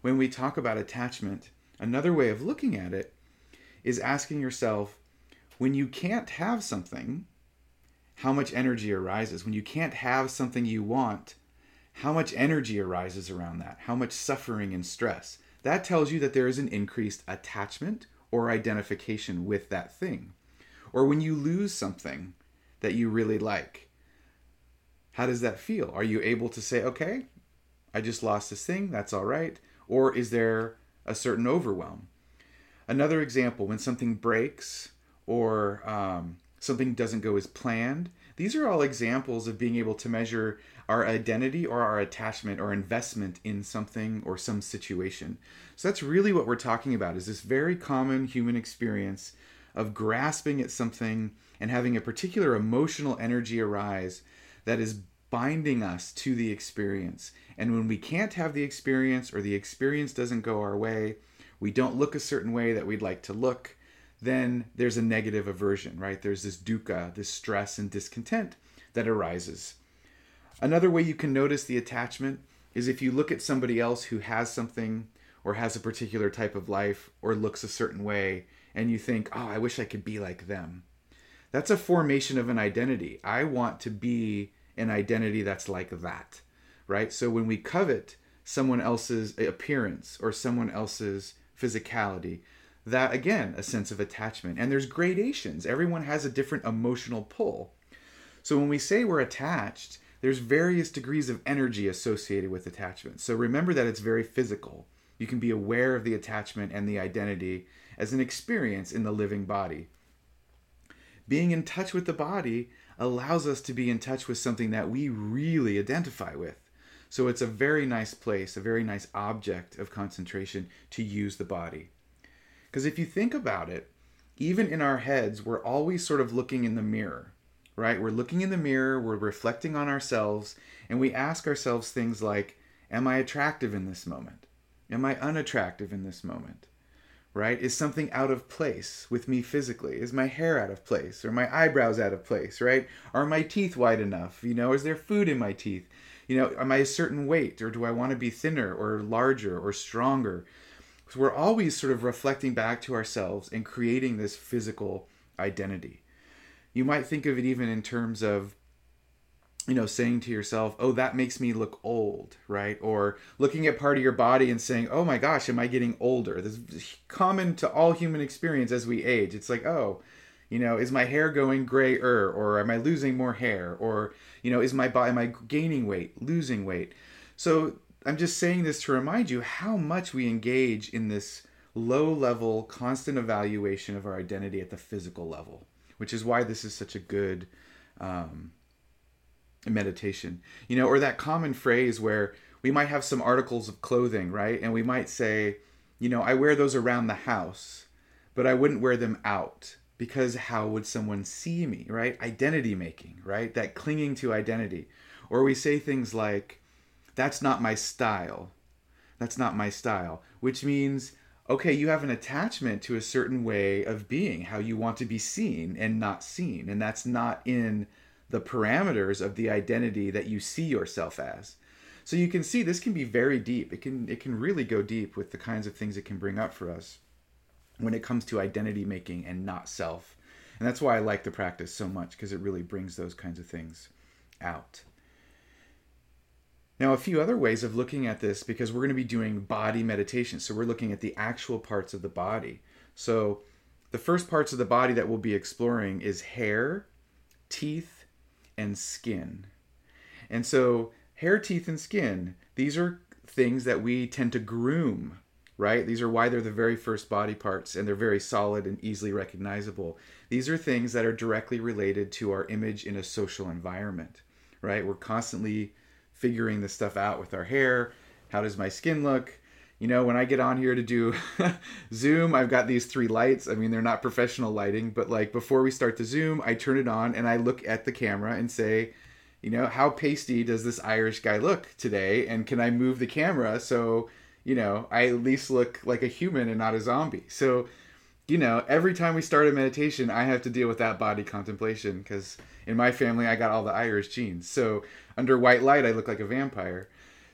when 0.00 0.16
we 0.16 0.28
talk 0.28 0.56
about 0.56 0.78
attachment, 0.78 1.50
another 1.78 2.12
way 2.12 2.30
of 2.30 2.40
looking 2.40 2.76
at 2.76 2.94
it 2.94 3.12
is 3.84 3.98
asking 3.98 4.40
yourself 4.40 4.96
when 5.58 5.74
you 5.74 5.86
can't 5.86 6.30
have 6.30 6.64
something, 6.64 7.26
how 8.16 8.32
much 8.32 8.54
energy 8.54 8.92
arises? 8.92 9.44
When 9.44 9.52
you 9.52 9.62
can't 9.62 9.94
have 9.94 10.30
something 10.30 10.64
you 10.64 10.82
want, 10.82 11.34
how 11.94 12.12
much 12.12 12.32
energy 12.34 12.80
arises 12.80 13.30
around 13.30 13.58
that? 13.58 13.78
How 13.84 13.94
much 13.94 14.12
suffering 14.12 14.72
and 14.72 14.84
stress? 14.84 15.38
That 15.62 15.84
tells 15.84 16.10
you 16.10 16.18
that 16.20 16.32
there 16.32 16.48
is 16.48 16.58
an 16.58 16.68
increased 16.68 17.22
attachment 17.28 18.06
or 18.30 18.50
identification 18.50 19.44
with 19.44 19.68
that 19.68 19.94
thing. 19.94 20.32
Or 20.92 21.06
when 21.06 21.20
you 21.20 21.34
lose 21.34 21.72
something 21.72 22.34
that 22.80 22.94
you 22.94 23.08
really 23.08 23.38
like, 23.38 23.88
how 25.12 25.26
does 25.26 25.40
that 25.42 25.60
feel? 25.60 25.90
Are 25.94 26.02
you 26.02 26.20
able 26.22 26.48
to 26.48 26.60
say, 26.60 26.82
okay, 26.82 27.26
I 27.94 28.00
just 28.00 28.22
lost 28.22 28.50
this 28.50 28.64
thing, 28.64 28.90
that's 28.90 29.12
all 29.12 29.24
right? 29.24 29.60
Or 29.88 30.14
is 30.14 30.30
there 30.30 30.76
a 31.04 31.14
certain 31.14 31.46
overwhelm? 31.46 32.08
Another 32.88 33.20
example, 33.20 33.66
when 33.66 33.78
something 33.78 34.14
breaks 34.14 34.90
or 35.26 35.82
um, 35.88 36.38
something 36.62 36.94
doesn't 36.94 37.22
go 37.22 37.36
as 37.36 37.48
planned, 37.48 38.08
these 38.36 38.54
are 38.54 38.68
all 38.68 38.82
examples 38.82 39.48
of 39.48 39.58
being 39.58 39.74
able 39.74 39.94
to 39.94 40.08
measure 40.08 40.60
our 40.88 41.04
identity 41.04 41.66
or 41.66 41.82
our 41.82 41.98
attachment 41.98 42.60
or 42.60 42.72
investment 42.72 43.40
in 43.42 43.64
something 43.64 44.22
or 44.24 44.38
some 44.38 44.62
situation. 44.62 45.38
So 45.74 45.88
that's 45.88 46.04
really 46.04 46.32
what 46.32 46.46
we're 46.46 46.54
talking 46.54 46.94
about 46.94 47.16
is 47.16 47.26
this 47.26 47.40
very 47.40 47.74
common 47.74 48.26
human 48.26 48.54
experience 48.54 49.32
of 49.74 49.92
grasping 49.92 50.60
at 50.60 50.70
something 50.70 51.32
and 51.58 51.68
having 51.68 51.96
a 51.96 52.00
particular 52.00 52.54
emotional 52.54 53.18
energy 53.20 53.60
arise 53.60 54.22
that 54.64 54.78
is 54.78 55.00
binding 55.30 55.82
us 55.82 56.12
to 56.12 56.36
the 56.36 56.52
experience. 56.52 57.32
And 57.58 57.72
when 57.72 57.88
we 57.88 57.96
can't 57.96 58.34
have 58.34 58.54
the 58.54 58.62
experience 58.62 59.34
or 59.34 59.42
the 59.42 59.56
experience 59.56 60.12
doesn't 60.12 60.42
go 60.42 60.60
our 60.60 60.76
way, 60.76 61.16
we 61.58 61.72
don't 61.72 61.96
look 61.96 62.14
a 62.14 62.20
certain 62.20 62.52
way 62.52 62.72
that 62.72 62.86
we'd 62.86 63.02
like 63.02 63.22
to 63.22 63.32
look, 63.32 63.76
then 64.22 64.66
there's 64.76 64.96
a 64.96 65.02
negative 65.02 65.48
aversion, 65.48 65.98
right? 65.98 66.22
There's 66.22 66.44
this 66.44 66.56
dukkha, 66.56 67.12
this 67.14 67.28
stress 67.28 67.76
and 67.76 67.90
discontent 67.90 68.54
that 68.94 69.08
arises. 69.08 69.74
Another 70.60 70.88
way 70.88 71.02
you 71.02 71.16
can 71.16 71.32
notice 71.32 71.64
the 71.64 71.76
attachment 71.76 72.38
is 72.72 72.86
if 72.86 73.02
you 73.02 73.10
look 73.10 73.32
at 73.32 73.42
somebody 73.42 73.80
else 73.80 74.04
who 74.04 74.20
has 74.20 74.50
something 74.50 75.08
or 75.42 75.54
has 75.54 75.74
a 75.74 75.80
particular 75.80 76.30
type 76.30 76.54
of 76.54 76.68
life 76.68 77.10
or 77.20 77.34
looks 77.34 77.64
a 77.64 77.68
certain 77.68 78.04
way 78.04 78.46
and 78.76 78.90
you 78.90 78.98
think, 78.98 79.28
oh, 79.32 79.48
I 79.48 79.58
wish 79.58 79.80
I 79.80 79.84
could 79.84 80.04
be 80.04 80.20
like 80.20 80.46
them. 80.46 80.84
That's 81.50 81.70
a 81.70 81.76
formation 81.76 82.38
of 82.38 82.48
an 82.48 82.60
identity. 82.60 83.20
I 83.24 83.42
want 83.42 83.80
to 83.80 83.90
be 83.90 84.52
an 84.76 84.88
identity 84.88 85.42
that's 85.42 85.68
like 85.68 85.90
that, 85.90 86.40
right? 86.86 87.12
So 87.12 87.28
when 87.28 87.46
we 87.48 87.56
covet 87.56 88.16
someone 88.44 88.80
else's 88.80 89.36
appearance 89.36 90.16
or 90.22 90.32
someone 90.32 90.70
else's 90.70 91.34
physicality, 91.60 92.40
that 92.84 93.12
again, 93.12 93.54
a 93.56 93.62
sense 93.62 93.90
of 93.90 94.00
attachment. 94.00 94.58
And 94.58 94.70
there's 94.70 94.86
gradations. 94.86 95.66
Everyone 95.66 96.04
has 96.04 96.24
a 96.24 96.30
different 96.30 96.64
emotional 96.64 97.22
pull. 97.22 97.72
So 98.42 98.58
when 98.58 98.68
we 98.68 98.78
say 98.78 99.04
we're 99.04 99.20
attached, 99.20 99.98
there's 100.20 100.38
various 100.38 100.90
degrees 100.90 101.28
of 101.28 101.40
energy 101.46 101.88
associated 101.88 102.50
with 102.50 102.66
attachment. 102.66 103.20
So 103.20 103.34
remember 103.34 103.74
that 103.74 103.86
it's 103.86 104.00
very 104.00 104.22
physical. 104.22 104.86
You 105.18 105.26
can 105.26 105.38
be 105.38 105.50
aware 105.50 105.94
of 105.94 106.04
the 106.04 106.14
attachment 106.14 106.72
and 106.72 106.88
the 106.88 106.98
identity 106.98 107.66
as 107.98 108.12
an 108.12 108.20
experience 108.20 108.92
in 108.92 109.04
the 109.04 109.12
living 109.12 109.44
body. 109.44 109.88
Being 111.28 111.52
in 111.52 111.62
touch 111.62 111.92
with 111.92 112.06
the 112.06 112.12
body 112.12 112.70
allows 112.98 113.46
us 113.46 113.60
to 113.62 113.72
be 113.72 113.90
in 113.90 113.98
touch 113.98 114.26
with 114.26 114.38
something 114.38 114.70
that 114.70 114.90
we 114.90 115.08
really 115.08 115.78
identify 115.78 116.34
with. 116.34 116.56
So 117.08 117.28
it's 117.28 117.42
a 117.42 117.46
very 117.46 117.86
nice 117.86 118.14
place, 118.14 118.56
a 118.56 118.60
very 118.60 118.82
nice 118.82 119.06
object 119.14 119.78
of 119.78 119.90
concentration 119.90 120.68
to 120.90 121.02
use 121.02 121.36
the 121.36 121.44
body. 121.44 121.90
Because 122.72 122.86
if 122.86 122.98
you 122.98 123.04
think 123.04 123.34
about 123.34 123.68
it, 123.68 123.90
even 124.38 124.66
in 124.66 124.80
our 124.80 124.96
heads, 124.96 125.44
we're 125.44 125.62
always 125.62 126.06
sort 126.06 126.22
of 126.22 126.32
looking 126.32 126.64
in 126.64 126.74
the 126.74 126.82
mirror, 126.82 127.34
right? 127.76 128.00
We're 128.00 128.08
looking 128.08 128.40
in 128.40 128.48
the 128.48 128.56
mirror, 128.56 128.98
we're 128.98 129.16
reflecting 129.16 129.76
on 129.76 129.88
ourselves, 129.88 130.56
and 130.88 130.98
we 130.98 131.12
ask 131.12 131.46
ourselves 131.46 131.90
things 131.90 132.22
like 132.22 132.56
Am 132.90 133.06
I 133.06 133.16
attractive 133.16 133.74
in 133.74 133.86
this 133.86 134.06
moment? 134.06 134.46
Am 134.90 135.04
I 135.04 135.18
unattractive 135.20 135.92
in 135.92 136.02
this 136.02 136.24
moment? 136.24 136.66
Right? 137.34 137.58
Is 137.58 137.74
something 137.74 138.10
out 138.12 138.30
of 138.30 138.48
place 138.48 139.06
with 139.10 139.28
me 139.28 139.40
physically? 139.42 140.00
Is 140.00 140.12
my 140.12 140.26
hair 140.26 140.58
out 140.58 140.70
of 140.70 140.84
place? 140.84 141.24
Or 141.24 141.32
my 141.32 141.54
eyebrows 141.54 141.98
out 141.98 142.12
of 142.12 142.24
place? 142.24 142.60
Right? 142.60 142.88
Are 143.14 143.24
my 143.24 143.42
teeth 143.42 143.76
wide 143.76 144.00
enough? 144.00 144.42
You 144.42 144.54
know, 144.54 144.72
is 144.72 144.82
there 144.82 144.96
food 144.96 145.28
in 145.28 145.38
my 145.38 145.52
teeth? 145.52 145.88
You 146.26 146.36
know, 146.38 146.54
am 146.58 146.72
I 146.72 146.76
a 146.76 146.86
certain 146.86 147.26
weight? 147.26 147.62
Or 147.62 147.70
do 147.70 147.84
I 147.84 147.90
want 147.90 148.10
to 148.10 148.16
be 148.16 148.30
thinner 148.30 148.74
or 148.74 149.02
larger 149.02 149.58
or 149.58 149.72
stronger? 149.72 150.44
We're 151.16 151.34
always 151.34 151.76
sort 151.76 151.92
of 151.92 152.04
reflecting 152.04 152.54
back 152.54 152.80
to 152.82 152.94
ourselves 152.94 153.48
and 153.52 153.64
creating 153.64 154.16
this 154.16 154.36
physical 154.36 155.08
identity. 155.38 156.02
You 156.72 156.84
might 156.84 157.06
think 157.06 157.26
of 157.26 157.38
it 157.38 157.44
even 157.44 157.68
in 157.68 157.82
terms 157.82 158.22
of, 158.22 158.54
you 159.66 159.74
know, 159.74 159.86
saying 159.86 160.20
to 160.20 160.30
yourself, 160.30 160.74
oh, 160.78 160.92
that 160.92 161.14
makes 161.14 161.38
me 161.38 161.52
look 161.52 161.78
old, 161.84 162.36
right? 162.48 162.78
Or 162.80 163.18
looking 163.38 163.66
at 163.66 163.78
part 163.78 163.96
of 163.96 164.02
your 164.02 164.12
body 164.12 164.50
and 164.50 164.60
saying, 164.60 164.88
oh 164.90 165.04
my 165.04 165.18
gosh, 165.18 165.48
am 165.48 165.58
I 165.58 165.66
getting 165.66 165.96
older? 166.00 166.40
This 166.40 166.58
is 166.74 166.96
common 167.08 167.54
to 167.56 167.70
all 167.70 167.92
human 167.92 168.20
experience 168.20 168.72
as 168.72 168.86
we 168.86 169.04
age. 169.04 169.34
It's 169.34 169.50
like, 169.50 169.66
oh, 169.66 170.02
you 170.48 170.58
know, 170.58 170.76
is 170.76 170.92
my 170.92 171.04
hair 171.04 171.30
going 171.30 171.64
grayer 171.64 172.30
or 172.30 172.60
am 172.60 172.70
I 172.70 172.76
losing 172.76 173.16
more 173.16 173.34
hair? 173.34 173.76
Or, 173.78 174.14
you 174.42 174.50
know, 174.50 174.60
is 174.60 174.74
my 174.74 174.88
body, 174.88 175.10
am 175.10 175.18
I 175.18 175.32
gaining 175.46 175.86
weight, 175.86 176.20
losing 176.20 176.64
weight? 176.64 176.92
So 177.36 177.74
I'm 178.04 178.16
just 178.16 178.38
saying 178.38 178.64
this 178.64 178.82
to 178.82 178.92
remind 178.92 179.30
you 179.30 179.40
how 179.42 179.76
much 179.76 180.12
we 180.12 180.28
engage 180.28 180.88
in 180.88 181.08
this 181.08 181.42
low 181.74 182.12
level, 182.12 182.64
constant 182.64 183.16
evaluation 183.16 183.96
of 183.96 184.06
our 184.06 184.18
identity 184.18 184.60
at 184.60 184.70
the 184.70 184.76
physical 184.76 185.28
level, 185.28 185.66
which 185.98 186.12
is 186.12 186.24
why 186.24 186.44
this 186.44 186.64
is 186.64 186.74
such 186.74 186.94
a 186.94 187.00
good 187.00 187.46
um, 188.00 188.52
meditation. 189.66 190.42
You 190.68 190.76
know, 190.76 190.86
or 190.86 190.98
that 190.98 191.18
common 191.18 191.54
phrase 191.54 192.00
where 192.00 192.34
we 192.62 192.70
might 192.70 192.88
have 192.88 193.04
some 193.04 193.22
articles 193.22 193.68
of 193.68 193.80
clothing, 193.80 194.30
right? 194.30 194.60
And 194.60 194.72
we 194.72 194.82
might 194.82 195.08
say, 195.08 195.58
you 195.98 196.08
know, 196.08 196.22
I 196.22 196.34
wear 196.34 196.56
those 196.56 196.74
around 196.74 197.06
the 197.06 197.14
house, 197.14 197.86
but 198.34 198.46
I 198.46 198.54
wouldn't 198.54 198.80
wear 198.80 198.96
them 198.96 199.18
out 199.24 199.76
because 199.98 200.34
how 200.34 200.66
would 200.66 200.86
someone 200.86 201.24
see 201.24 201.66
me, 201.66 201.86
right? 201.88 202.20
Identity 202.20 202.74
making, 202.74 203.20
right? 203.24 203.54
That 203.54 203.74
clinging 203.74 204.16
to 204.16 204.34
identity. 204.34 204.88
Or 205.30 205.44
we 205.44 205.54
say 205.54 205.78
things 205.78 206.12
like, 206.12 206.61
that's 207.14 207.42
not 207.42 207.62
my 207.62 207.74
style. 207.74 208.50
That's 209.18 209.38
not 209.38 209.56
my 209.56 209.70
style, 209.70 210.22
which 210.40 210.64
means 210.64 211.12
okay, 211.50 211.72
you 211.72 211.88
have 211.88 212.04
an 212.04 212.10
attachment 212.10 212.80
to 212.82 212.96
a 212.96 213.00
certain 213.00 213.44
way 213.44 213.84
of 213.84 214.08
being, 214.08 214.42
how 214.42 214.58
you 214.58 214.76
want 214.76 214.96
to 214.96 215.04
be 215.04 215.18
seen 215.18 215.76
and 215.76 215.98
not 215.98 216.22
seen, 216.22 216.68
and 216.68 216.80
that's 216.80 217.04
not 217.04 217.42
in 217.44 217.86
the 218.30 218.40
parameters 218.40 219.20
of 219.20 219.34
the 219.34 219.50
identity 219.50 220.10
that 220.10 220.26
you 220.26 220.40
see 220.40 220.62
yourself 220.62 221.18
as. 221.18 221.56
So 222.04 222.16
you 222.16 222.28
can 222.28 222.42
see 222.42 222.62
this 222.62 222.80
can 222.80 222.92
be 222.92 223.04
very 223.04 223.38
deep. 223.38 223.72
It 223.72 223.80
can 223.80 224.08
it 224.08 224.20
can 224.20 224.38
really 224.38 224.64
go 224.64 224.82
deep 224.82 225.16
with 225.16 225.30
the 225.30 225.38
kinds 225.38 225.66
of 225.66 225.76
things 225.76 225.96
it 225.96 226.04
can 226.04 226.18
bring 226.18 226.38
up 226.38 226.52
for 226.52 226.70
us 226.70 226.98
when 227.78 227.94
it 227.94 228.02
comes 228.02 228.24
to 228.26 228.40
identity 228.40 228.84
making 228.84 229.26
and 229.26 229.44
not 229.44 229.68
self. 229.68 230.16
And 230.58 230.66
that's 230.66 230.80
why 230.80 230.96
I 230.96 231.00
like 231.00 231.24
the 231.24 231.30
practice 231.30 231.74
so 231.74 231.88
much 231.88 232.12
because 232.12 232.32
it 232.32 232.40
really 232.40 232.62
brings 232.62 232.96
those 232.96 233.14
kinds 233.14 233.38
of 233.38 233.46
things 233.46 233.88
out. 234.40 234.82
Now, 236.80 236.92
a 236.92 236.98
few 236.98 237.20
other 237.20 237.36
ways 237.36 237.62
of 237.62 237.76
looking 237.76 238.06
at 238.06 238.20
this 238.20 238.42
because 238.42 238.72
we're 238.72 238.80
going 238.80 238.88
to 238.88 238.94
be 238.94 239.04
doing 239.04 239.40
body 239.40 239.82
meditation. 239.82 240.40
So, 240.40 240.54
we're 240.54 240.64
looking 240.64 240.92
at 240.92 241.00
the 241.00 241.14
actual 241.16 241.58
parts 241.58 241.94
of 241.94 242.02
the 242.02 242.08
body. 242.08 242.60
So, 242.94 243.40
the 243.92 243.98
first 243.98 244.28
parts 244.28 244.52
of 244.52 244.58
the 244.58 244.64
body 244.64 244.94
that 244.94 245.08
we'll 245.08 245.18
be 245.18 245.34
exploring 245.34 246.00
is 246.00 246.22
hair, 246.22 246.86
teeth, 247.48 248.06
and 248.56 248.76
skin. 248.76 249.46
And 250.30 250.46
so, 250.46 250.92
hair, 251.14 251.38
teeth, 251.38 251.68
and 251.68 251.78
skin, 251.78 252.36
these 252.54 252.76
are 252.78 253.00
things 253.26 253.64
that 253.64 253.82
we 253.82 254.06
tend 254.06 254.32
to 254.32 254.38
groom, 254.38 255.18
right? 255.58 255.86
These 255.86 256.02
are 256.02 256.08
why 256.08 256.28
they're 256.28 256.40
the 256.40 256.50
very 256.50 256.76
first 256.76 257.08
body 257.08 257.34
parts 257.34 257.76
and 257.76 257.86
they're 257.86 257.94
very 257.94 258.20
solid 258.20 258.66
and 258.66 258.82
easily 258.82 259.12
recognizable. 259.12 259.98
These 260.28 260.48
are 260.48 260.56
things 260.56 260.92
that 260.94 261.04
are 261.04 261.12
directly 261.12 261.60
related 261.60 262.12
to 262.12 262.32
our 262.32 262.46
image 262.46 262.84
in 262.84 262.96
a 262.96 263.02
social 263.02 263.50
environment, 263.50 264.22
right? 264.62 264.86
We're 264.86 264.94
constantly 264.94 265.74
figuring 266.22 266.60
this 266.60 266.72
stuff 266.72 266.96
out 266.96 267.18
with 267.18 267.34
our 267.34 267.42
hair. 267.42 267.92
How 268.28 268.42
does 268.42 268.56
my 268.56 268.68
skin 268.68 269.02
look? 269.02 269.36
You 269.80 269.88
know, 269.88 270.04
when 270.04 270.16
I 270.16 270.24
get 270.24 270.38
on 270.38 270.56
here 270.56 270.76
to 270.76 270.82
do 270.82 271.14
Zoom, 271.92 272.32
I've 272.32 272.48
got 272.48 272.68
these 272.68 272.86
three 272.86 273.08
lights. 273.08 273.48
I 273.48 273.56
mean, 273.56 273.72
they're 273.72 273.82
not 273.82 274.02
professional 274.02 274.52
lighting, 274.52 274.90
but 274.90 275.10
like 275.10 275.32
before 275.32 275.62
we 275.62 275.72
start 275.72 275.96
the 275.96 276.04
Zoom, 276.04 276.40
I 276.46 276.54
turn 276.54 276.78
it 276.78 276.86
on 276.86 277.16
and 277.16 277.28
I 277.28 277.36
look 277.36 277.66
at 277.66 277.84
the 277.84 277.90
camera 277.90 278.34
and 278.36 278.48
say, 278.48 278.94
you 279.42 279.50
know, 279.50 279.66
how 279.66 279.90
pasty 279.90 280.44
does 280.44 280.62
this 280.62 280.78
Irish 280.84 281.18
guy 281.18 281.38
look 281.38 281.66
today? 281.76 282.28
And 282.28 282.46
can 282.46 282.60
I 282.60 282.70
move 282.70 283.00
the 283.00 283.08
camera 283.08 283.58
so, 283.58 284.08
you 284.44 284.54
know, 284.54 284.86
I 284.92 285.08
at 285.08 285.24
least 285.24 285.50
look 285.50 285.80
like 285.84 286.04
a 286.04 286.06
human 286.06 286.48
and 286.48 286.58
not 286.58 286.76
a 286.76 286.80
zombie? 286.80 287.24
So, 287.26 287.66
you 288.28 288.38
know, 288.38 288.64
every 288.68 288.94
time 288.94 289.16
we 289.16 289.22
start 289.22 289.48
a 289.48 289.52
meditation, 289.52 290.08
I 290.08 290.22
have 290.22 290.42
to 290.42 290.50
deal 290.50 290.68
with 290.68 290.78
that 290.78 291.00
body 291.00 291.24
contemplation 291.24 291.98
because 291.98 292.38
in 292.66 292.76
my 292.76 292.92
family, 292.92 293.26
I 293.26 293.34
got 293.34 293.50
all 293.50 293.64
the 293.64 293.72
Irish 293.72 294.08
genes. 294.08 294.48
So 294.48 294.84
under 295.16 295.38
white 295.38 295.62
light, 295.62 295.84
I 295.84 295.92
look 295.92 296.08
like 296.08 296.20
a 296.20 296.26
vampire. 296.26 296.88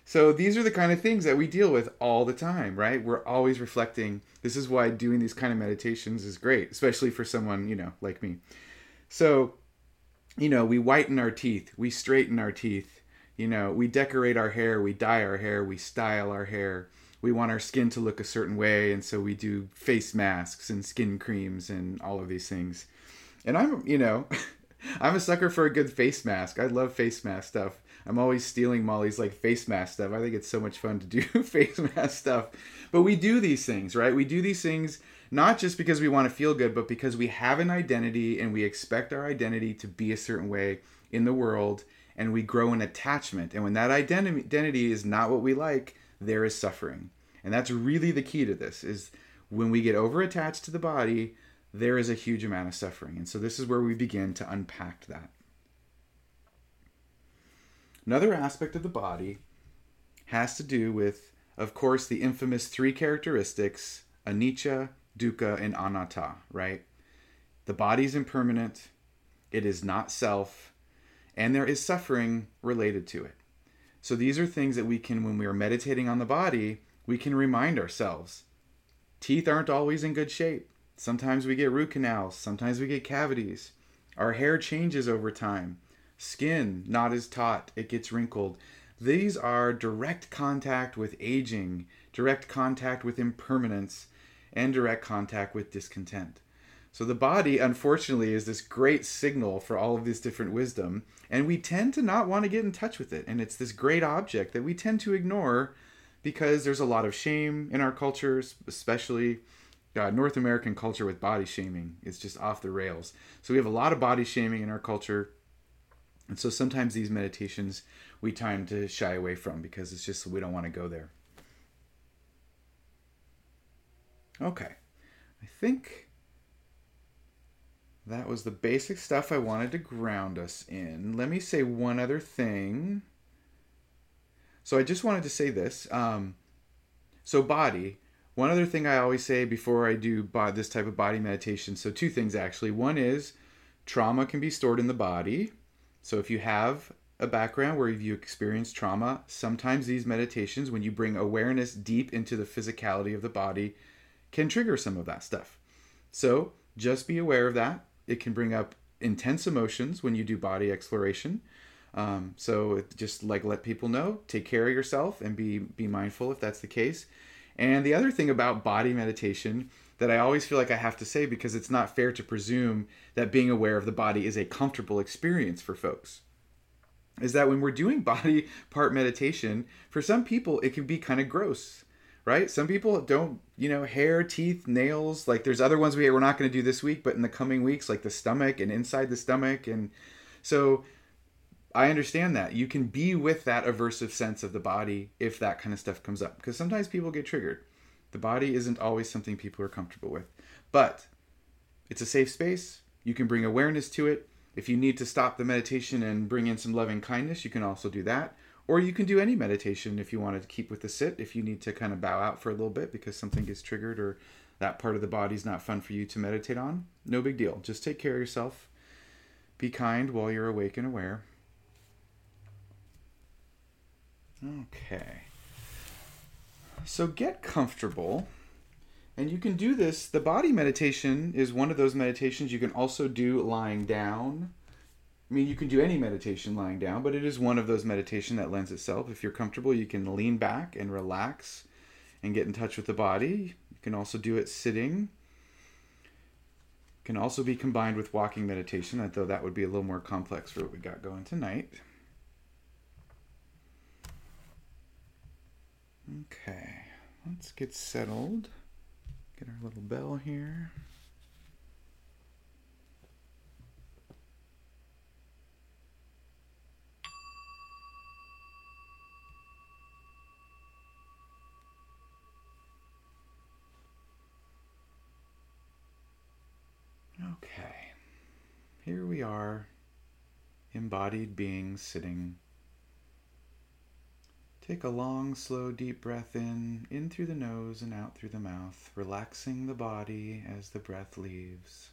So 0.05 0.33
these 0.33 0.57
are 0.57 0.63
the 0.63 0.71
kind 0.71 0.91
of 0.91 1.03
things 1.03 1.25
that 1.25 1.37
we 1.37 1.47
deal 1.47 1.71
with 1.71 1.91
all 2.01 2.25
the 2.25 2.33
time, 2.33 2.77
right? 2.77 3.05
We're 3.05 3.23
always 3.27 3.61
reflecting. 3.61 4.23
This 4.41 4.57
is 4.57 4.67
why 4.67 4.89
doing 4.89 5.19
these 5.19 5.35
kind 5.35 5.53
of 5.53 5.59
meditations 5.59 6.25
is 6.25 6.39
great, 6.39 6.71
especially 6.71 7.11
for 7.11 7.27
someone, 7.27 7.69
you 7.69 7.77
know, 7.77 7.93
like 8.01 8.23
me. 8.23 8.37
So, 9.11 9.55
you 10.39 10.49
know, 10.49 10.65
we 10.65 10.79
whiten 10.79 11.19
our 11.19 11.31
teeth, 11.31 11.73
we 11.77 11.91
straighten 11.91 12.39
our 12.39 12.53
teeth, 12.53 13.03
you 13.37 13.49
know, 13.49 13.71
we 13.71 13.87
decorate 13.87 14.37
our 14.37 14.51
hair, 14.51 14.81
we 14.81 14.95
dye 14.95 15.23
our 15.23 15.37
hair, 15.37 15.63
we 15.63 15.77
style 15.77 16.31
our 16.31 16.47
hair. 16.47 16.89
We 17.21 17.33
want 17.33 17.51
our 17.51 17.59
skin 17.59 17.91
to 17.91 18.01
look 18.01 18.21
a 18.21 18.25
certain 18.25 18.57
way, 18.57 18.93
and 18.93 19.05
so 19.05 19.21
we 19.21 19.35
do 19.35 19.69
face 19.75 20.15
masks 20.15 20.71
and 20.71 20.85
skin 20.85 21.19
creams 21.19 21.69
and 21.69 22.01
all 22.01 22.21
of 22.21 22.29
these 22.29 22.49
things. 22.49 22.87
And 23.45 23.59
I'm, 23.59 23.87
you 23.87 23.99
know, 23.99 24.27
I'm 25.01 25.17
a 25.17 25.21
sucker 25.21 25.51
for 25.51 25.65
a 25.65 25.73
good 25.73 25.93
face 25.93 26.25
mask. 26.25 26.59
I 26.59 26.67
love 26.67 26.93
face 26.93 27.25
mask 27.25 27.49
stuff. 27.49 27.81
I'm 28.07 28.19
always 28.19 28.45
stealing 28.45 28.85
Molly's 28.85 29.19
like 29.19 29.33
face 29.33 29.69
mask 29.69 29.95
stuff. 29.95 30.13
I 30.13 30.21
think 30.21 30.35
it's 30.35 30.49
so 30.49 30.61
much 30.61 30.79
fun 30.79 30.99
to 31.01 31.07
do 31.07 31.23
face 31.43 31.79
mask 31.79 32.19
stuff. 32.19 32.47
But 32.91 33.03
we 33.03 33.17
do 33.17 33.41
these 33.41 33.67
things, 33.67 33.95
right? 33.95 34.15
We 34.15 34.25
do 34.25 34.41
these 34.41 34.63
things 34.63 34.99
not 35.31 35.59
just 35.59 35.77
because 35.77 36.01
we 36.01 36.09
want 36.09 36.29
to 36.29 36.35
feel 36.35 36.55
good, 36.55 36.75
but 36.75 36.89
because 36.89 37.17
we 37.17 37.27
have 37.27 37.59
an 37.61 37.71
identity 37.71 38.41
and 38.41 38.53
we 38.53 38.65
expect 38.65 39.13
our 39.13 39.27
identity 39.27 39.75
to 39.75 39.87
be 39.87 40.11
a 40.13 40.17
certain 40.17 40.49
way 40.49 40.81
in 41.13 41.25
the 41.25 41.35
world 41.35 41.85
and 42.17 42.33
we 42.33 42.43
grow 42.43 42.73
an 42.73 42.83
attachment. 42.83 43.55
And 43.55 43.63
when 43.63 43.75
that 43.75 43.91
identity 43.91 44.91
is 44.91 45.05
not 45.05 45.31
what 45.31 45.43
we 45.43 45.55
like, 45.55 45.97
there 46.21 46.45
is 46.45 46.57
suffering. 46.57 47.11
And 47.45 47.53
that's 47.53 47.71
really 47.71 48.11
the 48.11 48.23
key 48.23 48.45
to 48.45 48.55
this 48.55 48.83
is 48.83 49.11
when 49.51 49.71
we 49.71 49.83
get 49.83 49.95
over 49.95 50.21
attached 50.21 50.65
to 50.65 50.71
the 50.71 50.79
body, 50.79 51.35
there 51.73 51.99
is 51.99 52.09
a 52.09 52.15
huge 52.15 52.45
amount 52.45 52.69
of 52.69 52.75
suffering. 52.75 53.17
And 53.17 53.29
so 53.29 53.39
this 53.39 53.59
is 53.59 53.67
where 53.67 53.81
we 53.81 53.95
begin 53.95 54.35
to 54.35 54.51
unpack 54.51 55.07
that. 55.07 55.31
Another 58.07 58.33
aspect 58.33 58.75
of 58.75 58.83
the 58.83 58.89
body 58.89 59.39
has 60.27 60.57
to 60.57 60.63
do 60.63 60.93
with, 60.93 61.33
of 61.57 61.75
course, 61.75 62.07
the 62.07 62.23
infamous 62.23 62.69
three 62.69 62.93
characteristics 62.93 64.05
anicca, 64.27 64.91
dukkha, 65.19 65.61
and 65.61 65.75
anatta, 65.75 66.35
right? 66.53 66.85
The 67.67 67.75
body 67.75 68.05
is 68.05 68.15
impermanent, 68.15 68.89
it 69.51 69.67
is 69.67 69.85
not 69.85 70.11
self, 70.11 70.73
and 71.37 71.55
there 71.55 71.67
is 71.67 71.85
suffering 71.85 72.49
related 72.63 73.07
to 73.09 73.25
it. 73.25 73.35
So 74.01 74.17
these 74.17 74.39
are 74.39 74.47
things 74.47 74.77
that 74.77 74.87
we 74.87 74.99
can, 74.99 75.23
when 75.23 75.39
we 75.39 75.47
are 75.47 75.53
meditating 75.53 76.09
on 76.09 76.19
the 76.19 76.25
body, 76.25 76.83
we 77.07 77.19
can 77.19 77.35
remind 77.35 77.79
ourselves. 77.79 78.45
Teeth 79.21 79.49
aren't 79.49 79.71
always 79.71 80.05
in 80.05 80.15
good 80.15 80.31
shape. 80.31 80.71
Sometimes 80.99 81.47
we 81.47 81.55
get 81.55 81.71
root 81.71 81.93
canals, 81.93 82.35
sometimes 82.35 82.81
we 82.81 82.89
get 82.89 83.05
cavities. 83.05 83.71
Our 84.17 84.33
hair 84.33 84.59
changes 84.59 85.09
over 85.09 85.31
time. 85.31 85.79
Skin, 86.17 86.83
not 86.89 87.13
as 87.13 87.29
taut, 87.29 87.71
it 87.77 87.89
gets 87.89 88.11
wrinkled. 88.11 88.59
These 89.01 89.37
are 89.37 89.73
direct 89.73 90.29
contact 90.31 90.97
with 90.97 91.15
aging, 91.21 91.87
direct 92.13 92.49
contact 92.49 93.05
with 93.05 93.21
impermanence, 93.21 94.09
and 94.53 94.75
direct 94.75 95.05
contact 95.05 95.55
with 95.55 95.71
discontent. 95.71 96.41
So 96.91 97.05
the 97.05 97.15
body, 97.15 97.61
unfortunately, 97.61 98.35
is 98.35 98.45
this 98.45 98.61
great 98.61 99.07
signal 99.07 99.61
for 99.61 99.79
all 99.79 99.95
of 99.95 100.05
this 100.05 100.21
different 100.21 100.51
wisdom, 100.51 101.05
and 101.31 101.47
we 101.47 101.59
tend 101.59 101.95
to 101.95 102.03
not 102.03 102.27
want 102.27 102.43
to 102.43 102.51
get 102.51 102.65
in 102.65 102.73
touch 102.73 102.99
with 102.99 103.13
it. 103.13 103.25
And 103.29 103.41
it's 103.41 103.55
this 103.55 103.71
great 103.71 104.03
object 104.03 104.53
that 104.53 104.65
we 104.65 104.75
tend 104.75 104.99
to 105.03 105.15
ignore 105.15 105.77
because 106.25 106.65
there's 106.65 106.81
a 106.81 106.85
lot 106.85 107.05
of 107.05 107.15
shame 107.15 107.71
in 107.73 107.81
our 107.81 107.93
cultures, 107.93 108.57
especially 108.67 109.39
uh, 109.97 110.11
North 110.11 110.37
American 110.37 110.75
culture 110.75 111.07
with 111.07 111.21
body 111.21 111.45
shaming. 111.45 111.97
It's 112.03 112.19
just 112.19 112.39
off 112.39 112.63
the 112.63 112.71
rails. 112.71 113.13
So 113.43 113.53
we 113.53 113.59
have 113.59 113.67
a 113.67 113.71
lot 113.71 113.93
of 113.93 114.01
body 114.01 114.25
shaming 114.25 114.63
in 114.63 114.71
our 114.71 114.79
culture. 114.79 115.31
And 116.29 116.39
so 116.39 116.51
sometimes 116.51 116.95
these 116.95 117.11
meditations 117.11 117.83
we 118.21 118.33
tend 118.33 118.69
to 118.69 118.89
shy 118.89 119.15
away 119.15 119.35
from 119.35 119.63
because 119.63 119.93
it's 119.93 120.05
just 120.05 120.27
we 120.27 120.41
don't 120.41 120.53
want 120.53 120.67
to 120.67 120.71
go 120.71 120.89
there. 120.89 121.11
Okay. 124.41 124.75
I 125.43 125.47
think 125.61 126.09
that 128.07 128.27
was 128.27 128.43
the 128.43 128.51
basic 128.51 128.99
stuff 128.99 129.33
I 129.33 129.39
wanted 129.39 129.71
to 129.73 129.79
ground 129.79 130.39
us 130.39 130.65
in. 130.69 131.17
Let 131.17 131.29
me 131.29 131.41
say 131.41 131.63
one 131.63 131.99
other 131.99 132.21
thing. 132.21 133.03
So 134.65 134.79
I 134.79 134.83
just 134.83 135.05
wanted 135.05 135.23
to 135.23 135.31
say 135.31 135.51
this. 135.51 135.89
Um, 135.91 136.35
so, 137.25 137.43
body. 137.43 137.99
One 138.39 138.51
other 138.53 138.67
thing 138.67 138.87
I 138.87 138.99
always 138.99 139.27
say 139.27 139.45
before 139.45 139.89
I 139.89 139.95
do 139.95 140.23
this 140.55 140.69
type 140.69 140.87
of 140.87 140.97
body 140.97 141.19
meditation. 141.19 141.75
So, 141.75 141.91
two 141.91 142.09
things 142.09 142.37
actually. 142.37 142.71
One 142.71 142.97
is 142.97 143.33
trauma 143.85 144.27
can 144.27 144.39
be 144.39 144.49
stored 144.49 144.79
in 144.79 144.87
the 144.87 144.95
body. 144.95 145.51
So, 146.03 146.21
if 146.21 146.31
you 146.31 146.39
have 146.39 146.93
a 147.19 147.27
background 147.27 147.81
where 147.81 147.89
you've 147.89 148.17
experienced 148.17 148.77
trauma, 148.77 149.25
sometimes 149.27 149.89
these 149.89 150.07
meditations, 150.07 150.71
when 150.71 150.85
you 150.85 150.93
bring 150.93 151.17
awareness 151.17 151.75
deep 151.75 152.13
into 152.13 152.37
the 152.37 152.45
physicality 152.45 153.13
of 153.13 153.23
the 153.23 153.29
body, 153.29 153.75
can 154.31 154.49
trigger 154.49 154.77
some 154.77 154.97
of 154.97 155.07
that 155.07 155.25
stuff. 155.25 155.59
So, 156.13 156.53
just 156.77 157.09
be 157.09 157.19
aware 157.19 157.49
of 157.49 157.55
that. 157.55 157.87
It 158.07 158.21
can 158.21 158.35
bring 158.35 158.55
up 158.55 158.77
intense 159.01 159.49
emotions 159.49 160.05
when 160.05 160.15
you 160.15 160.23
do 160.23 160.39
body 160.39 160.71
exploration. 160.71 161.41
Um, 161.93 162.35
so 162.37 162.85
just 162.97 163.25
like 163.25 163.43
let 163.43 163.65
people 163.65 163.89
know, 163.89 164.21
take 164.29 164.45
care 164.45 164.69
of 164.69 164.75
yourself 164.75 165.21
and 165.21 165.35
be 165.35 165.59
be 165.59 165.89
mindful 165.89 166.31
if 166.31 166.39
that's 166.39 166.61
the 166.61 166.69
case. 166.69 167.07
And 167.59 167.85
the 167.85 167.95
other 167.95 168.11
thing 168.11 168.31
about 168.31 168.63
body 168.63 168.93
meditation 168.93 169.71
that 169.99 170.11
I 170.11 170.19
always 170.19 170.47
feel 170.47 170.59
like 170.59 170.71
I 170.71 170.77
have 170.77 170.97
to 170.99 171.05
say 171.05 171.27
because 171.27 171.55
it's 171.55 171.71
not 171.71 171.97
fair 171.97 172.13
to 172.13 172.23
presume 172.23 172.87
that 173.15 173.33
being 173.33 173.51
aware 173.51 173.77
of 173.77 173.85
the 173.85 173.93
body 173.93 174.27
is 174.27 174.37
a 174.37 174.45
comfortable 174.45 175.01
experience 175.01 175.61
for 175.61 175.75
folks 175.75 176.21
is 177.21 177.33
that 177.33 177.49
when 177.49 177.61
we're 177.61 177.71
doing 177.71 178.01
body 178.03 178.49
part 178.71 178.93
meditation, 178.93 179.67
for 179.91 180.03
some 180.03 180.25
people 180.25 180.61
it 180.61 180.73
can 180.73 180.85
be 180.85 180.99
kind 180.99 181.21
of 181.21 181.29
gross, 181.29 181.85
right? 182.25 182.51
Some 182.51 182.67
people 182.67 183.01
don't, 183.01 183.41
you 183.57 183.69
know, 183.69 183.85
hair, 183.85 184.23
teeth, 184.23 184.67
nails. 184.67 185.29
Like 185.29 185.45
there's 185.45 185.61
other 185.61 185.79
ones 185.79 185.97
we 185.97 186.11
we're 186.11 186.21
not 186.21 186.39
going 186.39 186.51
to 186.51 186.57
do 186.57 186.63
this 186.63 186.83
week, 186.83 187.03
but 187.03 187.15
in 187.15 187.23
the 187.23 187.29
coming 187.29 187.63
weeks, 187.63 187.89
like 187.89 188.03
the 188.03 188.11
stomach 188.11 188.61
and 188.61 188.71
inside 188.71 189.11
the 189.11 189.17
stomach, 189.17 189.67
and 189.67 189.91
so 190.43 190.85
I 191.79 191.91
understand 191.91 192.35
that. 192.35 192.55
You 192.55 192.67
can 192.67 192.89
be 192.89 193.15
with 193.15 193.45
that 193.45 193.65
aversive 193.65 194.11
sense 194.11 194.43
of 194.43 194.53
the 194.53 194.59
body 194.59 195.11
if 195.21 195.39
that 195.39 195.61
kind 195.61 195.73
of 195.73 195.79
stuff 195.79 196.03
comes 196.03 196.21
up. 196.21 196.37
Because 196.37 196.57
sometimes 196.57 196.89
people 196.89 197.13
get 197.13 197.25
triggered. 197.25 197.63
The 198.11 198.19
body 198.19 198.57
isn't 198.57 198.81
always 198.81 199.09
something 199.09 199.37
people 199.37 199.65
are 199.65 199.69
comfortable 199.69 200.11
with. 200.11 200.25
But 200.73 201.07
it's 201.89 202.01
a 202.01 202.07
safe 202.07 202.33
space. 202.33 202.81
You 203.05 203.15
can 203.15 203.29
bring 203.29 203.45
awareness 203.45 203.89
to 203.91 204.09
it. 204.09 204.29
If 204.57 204.69
you 204.69 204.77
need 204.77 204.99
to 204.99 205.07
stop 205.07 205.39
the 205.39 205.45
meditation 205.45 206.03
and 206.03 206.29
bring 206.29 206.49
in 206.49 206.59
some 206.59 206.73
loving 206.73 207.01
kindness, 207.01 207.45
you 207.45 207.51
can 207.51 207.63
also 207.63 207.89
do 207.89 208.03
that. 208.03 208.35
Or 208.67 208.81
you 208.81 208.93
can 208.93 209.07
do 209.07 209.21
any 209.21 209.37
meditation 209.37 210.01
if 210.01 210.13
you 210.13 210.19
want 210.19 210.43
to 210.43 210.49
keep 210.49 210.73
with 210.73 210.81
the 210.81 210.89
sit, 210.89 211.15
if 211.21 211.37
you 211.37 211.45
need 211.45 211.61
to 211.61 211.73
kind 211.73 211.93
of 211.93 212.01
bow 212.01 212.19
out 212.19 212.43
for 212.43 212.51
a 212.51 212.55
little 212.55 212.71
bit 212.71 212.91
because 212.91 213.15
something 213.15 213.45
gets 213.45 213.63
triggered 213.63 214.01
or 214.01 214.19
that 214.59 214.81
part 214.81 214.97
of 214.97 215.01
the 215.01 215.07
body 215.07 215.37
is 215.37 215.47
not 215.47 215.63
fun 215.63 215.81
for 215.81 215.93
you 215.93 216.07
to 216.07 216.19
meditate 216.19 216.59
on. 216.59 216.87
No 217.07 217.23
big 217.23 217.37
deal. 217.37 217.61
Just 217.63 217.85
take 217.85 218.01
care 218.01 218.15
of 218.15 218.19
yourself. 218.19 218.69
Be 219.59 219.71
kind 219.71 220.11
while 220.11 220.33
you're 220.33 220.49
awake 220.49 220.77
and 220.77 220.89
aware. 220.89 221.23
Okay. 224.45 225.23
So 226.85 227.07
get 227.07 227.43
comfortable. 227.43 228.29
And 229.17 229.31
you 229.31 229.39
can 229.39 229.57
do 229.57 229.75
this. 229.75 230.07
The 230.07 230.21
body 230.21 230.53
meditation 230.53 231.33
is 231.35 231.53
one 231.53 231.73
of 231.73 231.77
those 231.77 231.95
meditations 231.95 232.53
you 232.53 232.61
can 232.61 232.71
also 232.71 233.09
do 233.09 233.43
lying 233.43 233.85
down. 233.85 234.55
I 235.29 235.35
mean, 235.35 235.49
you 235.49 235.57
can 235.57 235.69
do 235.69 235.81
any 235.81 235.99
meditation 235.99 236.55
lying 236.55 236.79
down, 236.79 237.03
but 237.03 237.15
it 237.15 237.25
is 237.25 237.39
one 237.39 237.59
of 237.59 237.67
those 237.67 237.85
meditation 237.85 238.37
that 238.37 238.51
lends 238.51 238.71
itself. 238.71 239.11
If 239.11 239.23
you're 239.23 239.33
comfortable, 239.33 239.75
you 239.75 239.87
can 239.87 240.15
lean 240.15 240.39
back 240.39 240.77
and 240.77 240.91
relax 240.91 241.67
and 242.23 242.33
get 242.33 242.47
in 242.47 242.53
touch 242.53 242.77
with 242.77 242.87
the 242.87 242.95
body. 242.95 243.57
You 243.71 243.79
can 243.83 243.95
also 243.95 244.19
do 244.19 244.37
it 244.37 244.49
sitting. 244.49 245.09
It 246.05 247.05
can 247.05 247.17
also 247.17 247.43
be 247.43 247.57
combined 247.57 247.97
with 247.97 248.15
walking 248.15 248.47
meditation, 248.47 249.11
though 249.13 249.27
that 249.27 249.43
would 249.43 249.55
be 249.55 249.65
a 249.65 249.69
little 249.69 249.83
more 249.83 250.01
complex 250.01 250.53
for 250.53 250.61
what 250.61 250.73
we 250.73 250.79
got 250.79 251.03
going 251.03 251.25
tonight. 251.25 251.71
Okay, 256.11 256.71
let's 257.27 257.53
get 257.53 257.75
settled. 257.75 258.49
Get 259.39 259.49
our 259.49 259.57
little 259.63 259.83
bell 259.83 260.17
here. 260.17 260.73
Okay, 277.21 277.93
here 278.85 279.05
we 279.05 279.23
are, 279.23 279.69
embodied 280.73 281.37
beings 281.37 281.83
sitting 281.83 282.37
Take 284.69 284.85
a 284.85 284.91
long, 284.91 285.35
slow, 285.35 285.73
deep 285.73 286.03
breath 286.03 286.37
in, 286.37 286.87
in 286.91 287.09
through 287.09 287.25
the 287.25 287.35
nose 287.35 287.81
and 287.81 287.95
out 287.95 288.15
through 288.15 288.29
the 288.29 288.39
mouth, 288.39 288.91
relaxing 288.95 289.67
the 289.67 289.73
body 289.73 290.45
as 290.47 290.69
the 290.69 290.79
breath 290.79 291.17
leaves. 291.17 291.89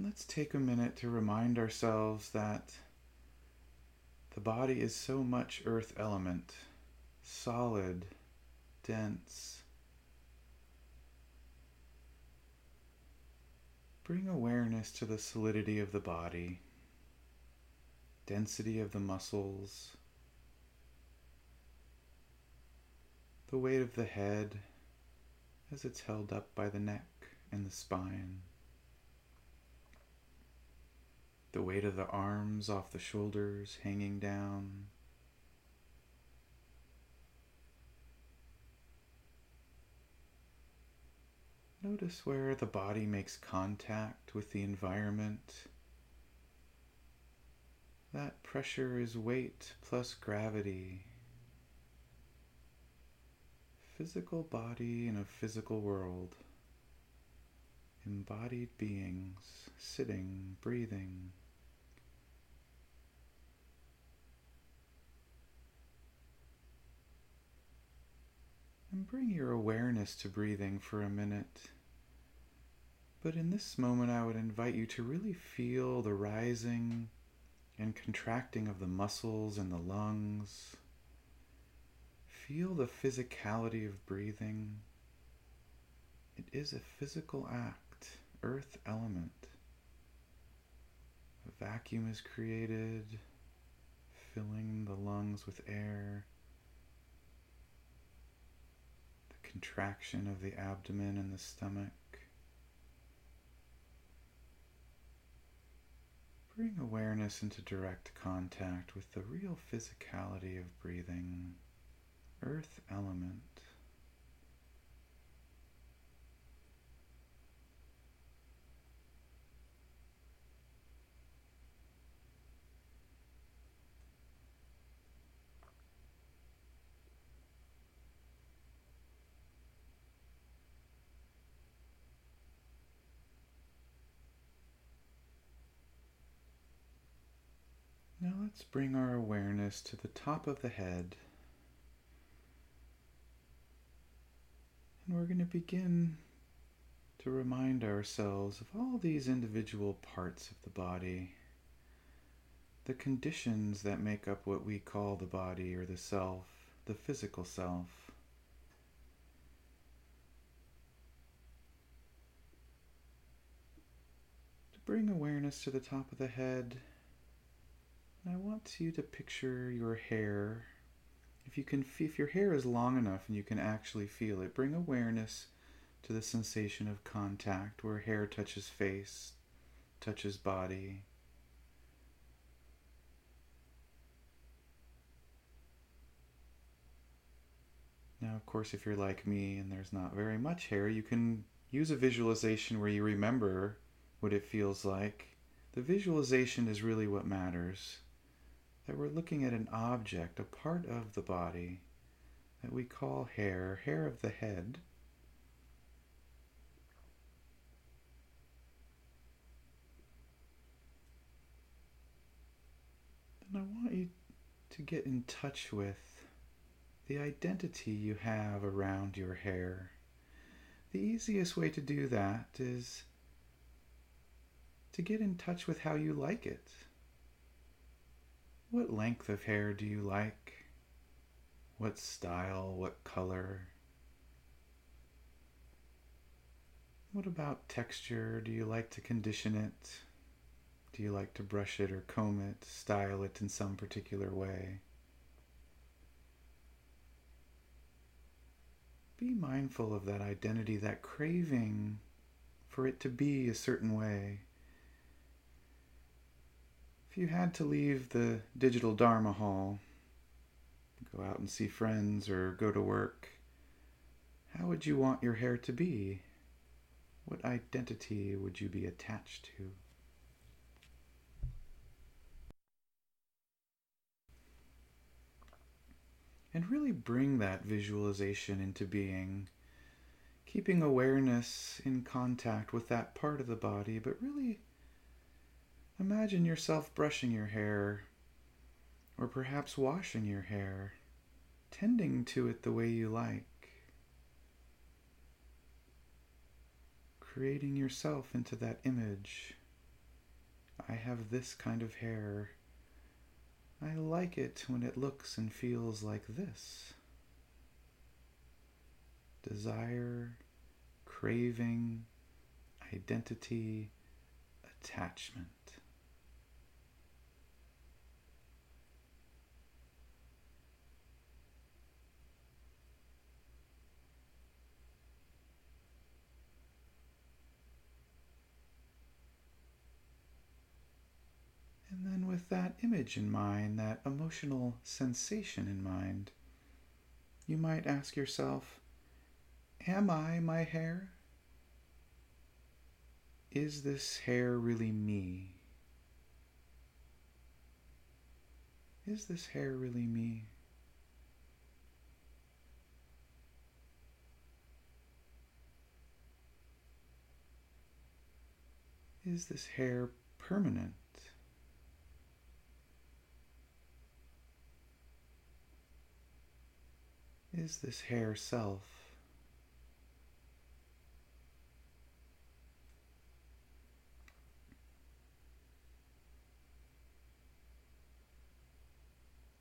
Let's 0.00 0.24
take 0.24 0.54
a 0.54 0.60
minute 0.60 0.94
to 0.98 1.10
remind 1.10 1.58
ourselves 1.58 2.30
that 2.30 2.72
the 4.36 4.40
body 4.40 4.80
is 4.80 4.94
so 4.94 5.24
much 5.24 5.62
earth 5.66 5.94
element, 5.96 6.54
solid, 7.24 8.06
dense, 8.84 9.59
Bring 14.10 14.26
awareness 14.26 14.90
to 14.94 15.04
the 15.04 15.18
solidity 15.18 15.78
of 15.78 15.92
the 15.92 16.00
body, 16.00 16.58
density 18.26 18.80
of 18.80 18.90
the 18.90 18.98
muscles, 18.98 19.96
the 23.50 23.58
weight 23.58 23.80
of 23.80 23.94
the 23.94 24.06
head 24.06 24.58
as 25.72 25.84
it's 25.84 26.00
held 26.00 26.32
up 26.32 26.52
by 26.56 26.68
the 26.68 26.80
neck 26.80 27.06
and 27.52 27.64
the 27.64 27.70
spine, 27.70 28.40
the 31.52 31.62
weight 31.62 31.84
of 31.84 31.94
the 31.94 32.08
arms 32.08 32.68
off 32.68 32.90
the 32.90 32.98
shoulders 32.98 33.78
hanging 33.84 34.18
down. 34.18 34.86
Notice 41.82 42.26
where 42.26 42.54
the 42.54 42.66
body 42.66 43.06
makes 43.06 43.38
contact 43.38 44.34
with 44.34 44.52
the 44.52 44.62
environment. 44.62 45.64
That 48.12 48.42
pressure 48.42 49.00
is 49.00 49.16
weight 49.16 49.72
plus 49.80 50.12
gravity. 50.12 51.06
Physical 53.96 54.42
body 54.42 55.08
in 55.08 55.16
a 55.16 55.24
physical 55.24 55.80
world. 55.80 56.36
Embodied 58.04 58.76
beings 58.76 59.70
sitting, 59.78 60.58
breathing. 60.60 61.32
And 68.92 69.06
bring 69.06 69.30
your 69.30 69.52
awareness 69.52 70.16
to 70.16 70.28
breathing 70.28 70.78
for 70.80 71.02
a 71.02 71.08
minute. 71.08 71.70
But 73.22 73.34
in 73.34 73.50
this 73.50 73.78
moment, 73.78 74.10
I 74.10 74.24
would 74.24 74.36
invite 74.36 74.74
you 74.74 74.86
to 74.86 75.02
really 75.02 75.32
feel 75.32 76.02
the 76.02 76.14
rising 76.14 77.08
and 77.78 77.94
contracting 77.94 78.66
of 78.68 78.80
the 78.80 78.86
muscles 78.86 79.58
and 79.58 79.70
the 79.72 79.78
lungs. 79.78 80.76
feel 82.26 82.74
the 82.74 82.86
physicality 82.86 83.86
of 83.86 84.04
breathing. 84.06 84.80
It 86.36 86.44
is 86.52 86.72
a 86.72 86.80
physical 86.80 87.48
act, 87.52 88.18
earth 88.42 88.78
element. 88.86 89.48
A 91.46 91.64
vacuum 91.64 92.10
is 92.10 92.20
created, 92.20 93.04
filling 94.34 94.84
the 94.84 94.94
lungs 94.94 95.46
with 95.46 95.60
air. 95.68 96.24
The 99.28 99.39
contraction 99.50 100.28
of 100.28 100.40
the 100.40 100.54
abdomen 100.58 101.16
and 101.16 101.32
the 101.32 101.38
stomach. 101.38 101.90
Bring 106.56 106.76
awareness 106.80 107.42
into 107.42 107.62
direct 107.62 108.12
contact 108.14 108.94
with 108.94 109.10
the 109.12 109.22
real 109.22 109.56
physicality 109.72 110.58
of 110.58 110.80
breathing, 110.82 111.54
earth 112.42 112.80
element. 112.90 113.40
Now 138.22 138.44
let's 138.60 138.68
bring 138.68 138.94
our 138.94 139.14
awareness 139.14 139.80
to 139.80 139.96
the 139.96 140.08
top 140.08 140.46
of 140.46 140.60
the 140.60 140.68
head. 140.68 141.16
And 145.06 145.16
we're 145.16 145.24
going 145.24 145.38
to 145.38 145.46
begin 145.46 146.18
to 147.20 147.30
remind 147.30 147.82
ourselves 147.82 148.60
of 148.60 148.66
all 148.78 148.98
these 148.98 149.28
individual 149.28 149.96
parts 150.14 150.50
of 150.50 150.60
the 150.62 150.68
body, 150.78 151.32
the 152.84 152.92
conditions 152.92 153.80
that 153.82 153.98
make 153.98 154.28
up 154.28 154.42
what 154.44 154.66
we 154.66 154.78
call 154.78 155.16
the 155.16 155.24
body 155.24 155.74
or 155.74 155.86
the 155.86 155.96
self, 155.96 156.44
the 156.84 156.92
physical 156.92 157.46
self. 157.46 158.10
To 164.74 164.78
bring 164.84 165.08
awareness 165.08 165.64
to 165.64 165.70
the 165.70 165.80
top 165.80 166.12
of 166.12 166.18
the 166.18 166.26
head 166.26 166.76
I 168.28 168.36
want 168.36 168.76
you 168.78 168.92
to 168.92 169.02
picture 169.02 169.70
your 169.70 169.94
hair. 169.94 170.66
If 171.46 171.56
you 171.56 171.64
can, 171.64 171.86
if 171.98 172.18
your 172.18 172.28
hair 172.28 172.52
is 172.52 172.66
long 172.66 172.98
enough 172.98 173.22
and 173.26 173.36
you 173.36 173.42
can 173.42 173.58
actually 173.58 174.06
feel 174.06 174.42
it, 174.42 174.54
bring 174.54 174.74
awareness 174.74 175.46
to 176.02 176.12
the 176.12 176.20
sensation 176.20 176.86
of 176.86 177.02
contact 177.02 177.82
where 177.82 177.98
hair 177.98 178.26
touches 178.26 178.68
face, 178.68 179.32
touches 180.02 180.36
body. 180.36 181.04
Now, 188.20 188.36
of 188.36 188.44
course, 188.44 188.74
if 188.74 188.84
you're 188.84 188.96
like 188.96 189.26
me 189.26 189.56
and 189.56 189.72
there's 189.72 189.94
not 189.94 190.14
very 190.14 190.36
much 190.36 190.66
hair, 190.66 190.90
you 190.90 191.02
can 191.02 191.44
use 191.70 191.90
a 191.90 191.96
visualization 191.96 192.80
where 192.80 192.90
you 192.90 193.02
remember 193.02 193.78
what 194.20 194.34
it 194.34 194.44
feels 194.44 194.84
like. 194.84 195.28
The 195.72 195.80
visualization 195.80 196.68
is 196.68 196.82
really 196.82 197.06
what 197.06 197.26
matters 197.26 197.96
that 198.90 198.98
we're 198.98 199.08
looking 199.08 199.44
at 199.44 199.52
an 199.52 199.68
object, 199.72 200.40
a 200.40 200.42
part 200.42 200.84
of 200.84 201.14
the 201.14 201.22
body 201.22 201.78
that 202.60 202.72
we 202.72 202.82
call 202.82 203.28
hair, 203.36 203.80
hair 203.84 204.04
of 204.04 204.20
the 204.20 204.30
head. 204.30 204.78
And 213.46 213.58
I 213.58 213.60
want 213.60 213.94
you 213.94 214.08
to 214.70 214.82
get 214.82 215.06
in 215.06 215.22
touch 215.28 215.72
with 215.72 216.24
the 217.06 217.18
identity 217.18 217.92
you 217.92 218.16
have 218.16 218.64
around 218.64 219.16
your 219.16 219.34
hair. 219.34 219.92
The 220.90 220.98
easiest 220.98 221.56
way 221.56 221.68
to 221.68 221.80
do 221.80 222.08
that 222.08 222.48
is 222.58 223.04
to 224.94 225.02
get 225.02 225.20
in 225.20 225.36
touch 225.36 225.68
with 225.68 225.78
how 225.78 225.94
you 225.94 226.12
like 226.12 226.44
it. 226.44 226.66
What 228.72 228.92
length 228.92 229.28
of 229.28 229.42
hair 229.42 229.72
do 229.72 229.84
you 229.84 230.00
like? 230.00 230.52
What 231.78 231.98
style? 231.98 232.72
What 232.72 233.02
color? 233.02 233.66
What 237.12 237.26
about 237.26 237.68
texture? 237.68 238.40
Do 238.40 238.52
you 238.52 238.64
like 238.64 238.90
to 238.90 239.00
condition 239.00 239.56
it? 239.56 239.90
Do 240.92 241.02
you 241.02 241.10
like 241.10 241.34
to 241.34 241.42
brush 241.42 241.80
it 241.80 241.90
or 241.90 242.02
comb 242.02 242.40
it, 242.40 242.64
style 242.64 243.24
it 243.24 243.40
in 243.40 243.48
some 243.48 243.74
particular 243.74 244.32
way? 244.32 244.78
Be 249.16 249.34
mindful 249.34 249.92
of 249.92 250.06
that 250.06 250.20
identity, 250.20 250.76
that 250.76 251.02
craving 251.02 251.98
for 252.68 252.86
it 252.86 253.00
to 253.00 253.08
be 253.08 253.48
a 253.48 253.54
certain 253.54 253.94
way. 253.94 254.42
If 257.10 257.18
you 257.18 257.26
had 257.26 257.54
to 257.54 257.64
leave 257.64 258.10
the 258.10 258.42
digital 258.56 258.94
Dharma 258.94 259.32
hall, 259.32 259.80
go 261.16 261.24
out 261.24 261.40
and 261.40 261.50
see 261.50 261.66
friends 261.66 262.28
or 262.28 262.52
go 262.52 262.70
to 262.70 262.80
work, 262.80 263.30
how 264.56 264.66
would 264.66 264.86
you 264.86 264.96
want 264.96 265.20
your 265.20 265.34
hair 265.34 265.56
to 265.56 265.72
be? 265.72 266.22
What 267.24 267.44
identity 267.44 268.36
would 268.36 268.60
you 268.60 268.68
be 268.68 268.86
attached 268.86 269.50
to? 269.56 269.72
And 276.54 276.70
really 276.70 276.92
bring 276.92 277.38
that 277.38 277.64
visualization 277.64 278.60
into 278.60 278.84
being, 278.84 279.48
keeping 280.46 280.80
awareness 280.80 281.82
in 281.84 282.02
contact 282.02 282.72
with 282.72 282.86
that 282.86 283.16
part 283.16 283.40
of 283.40 283.48
the 283.48 283.56
body, 283.56 283.98
but 283.98 284.22
really 284.22 284.60
Imagine 286.00 286.46
yourself 286.46 286.94
brushing 286.94 287.30
your 287.30 287.46
hair, 287.46 288.04
or 289.18 289.28
perhaps 289.28 289.76
washing 289.76 290.24
your 290.24 290.40
hair, 290.40 290.94
tending 291.70 292.24
to 292.24 292.48
it 292.48 292.62
the 292.62 292.72
way 292.72 292.88
you 292.88 293.10
like, 293.10 293.44
creating 297.20 297.76
yourself 297.76 298.34
into 298.34 298.56
that 298.56 298.80
image. 298.84 299.54
I 300.88 300.94
have 300.94 301.28
this 301.28 301.52
kind 301.52 301.82
of 301.82 301.96
hair. 301.96 302.52
I 303.82 303.94
like 303.94 304.38
it 304.38 304.64
when 304.68 304.82
it 304.82 304.96
looks 304.96 305.36
and 305.36 305.52
feels 305.52 306.02
like 306.02 306.24
this. 306.26 306.94
Desire, 309.46 310.38
craving, 311.04 312.06
identity, 312.94 313.90
attachment. 314.82 315.46
And 331.92 332.06
then, 332.06 332.28
with 332.40 332.48
that 332.48 332.74
image 332.82 333.18
in 333.18 333.30
mind, 333.30 333.78
that 333.78 334.00
emotional 334.06 334.74
sensation 334.82 335.66
in 335.68 335.84
mind, 335.84 336.30
you 337.46 337.58
might 337.58 337.86
ask 337.86 338.16
yourself 338.16 338.80
Am 339.86 340.08
I 340.08 340.40
my 340.40 340.62
hair? 340.64 341.10
Is 343.50 343.82
this 343.82 344.18
hair 344.20 344.58
really 344.58 344.90
me? 344.90 345.56
Is 349.06 349.26
this 349.26 349.46
hair 349.46 349.76
really 349.76 350.06
me? 350.06 350.44
Is 359.26 359.46
this 359.46 359.66
hair 359.66 360.10
permanent? 360.38 360.94
Is 367.56 367.78
this 367.78 368.02
hair 368.02 368.34
self? 368.34 368.82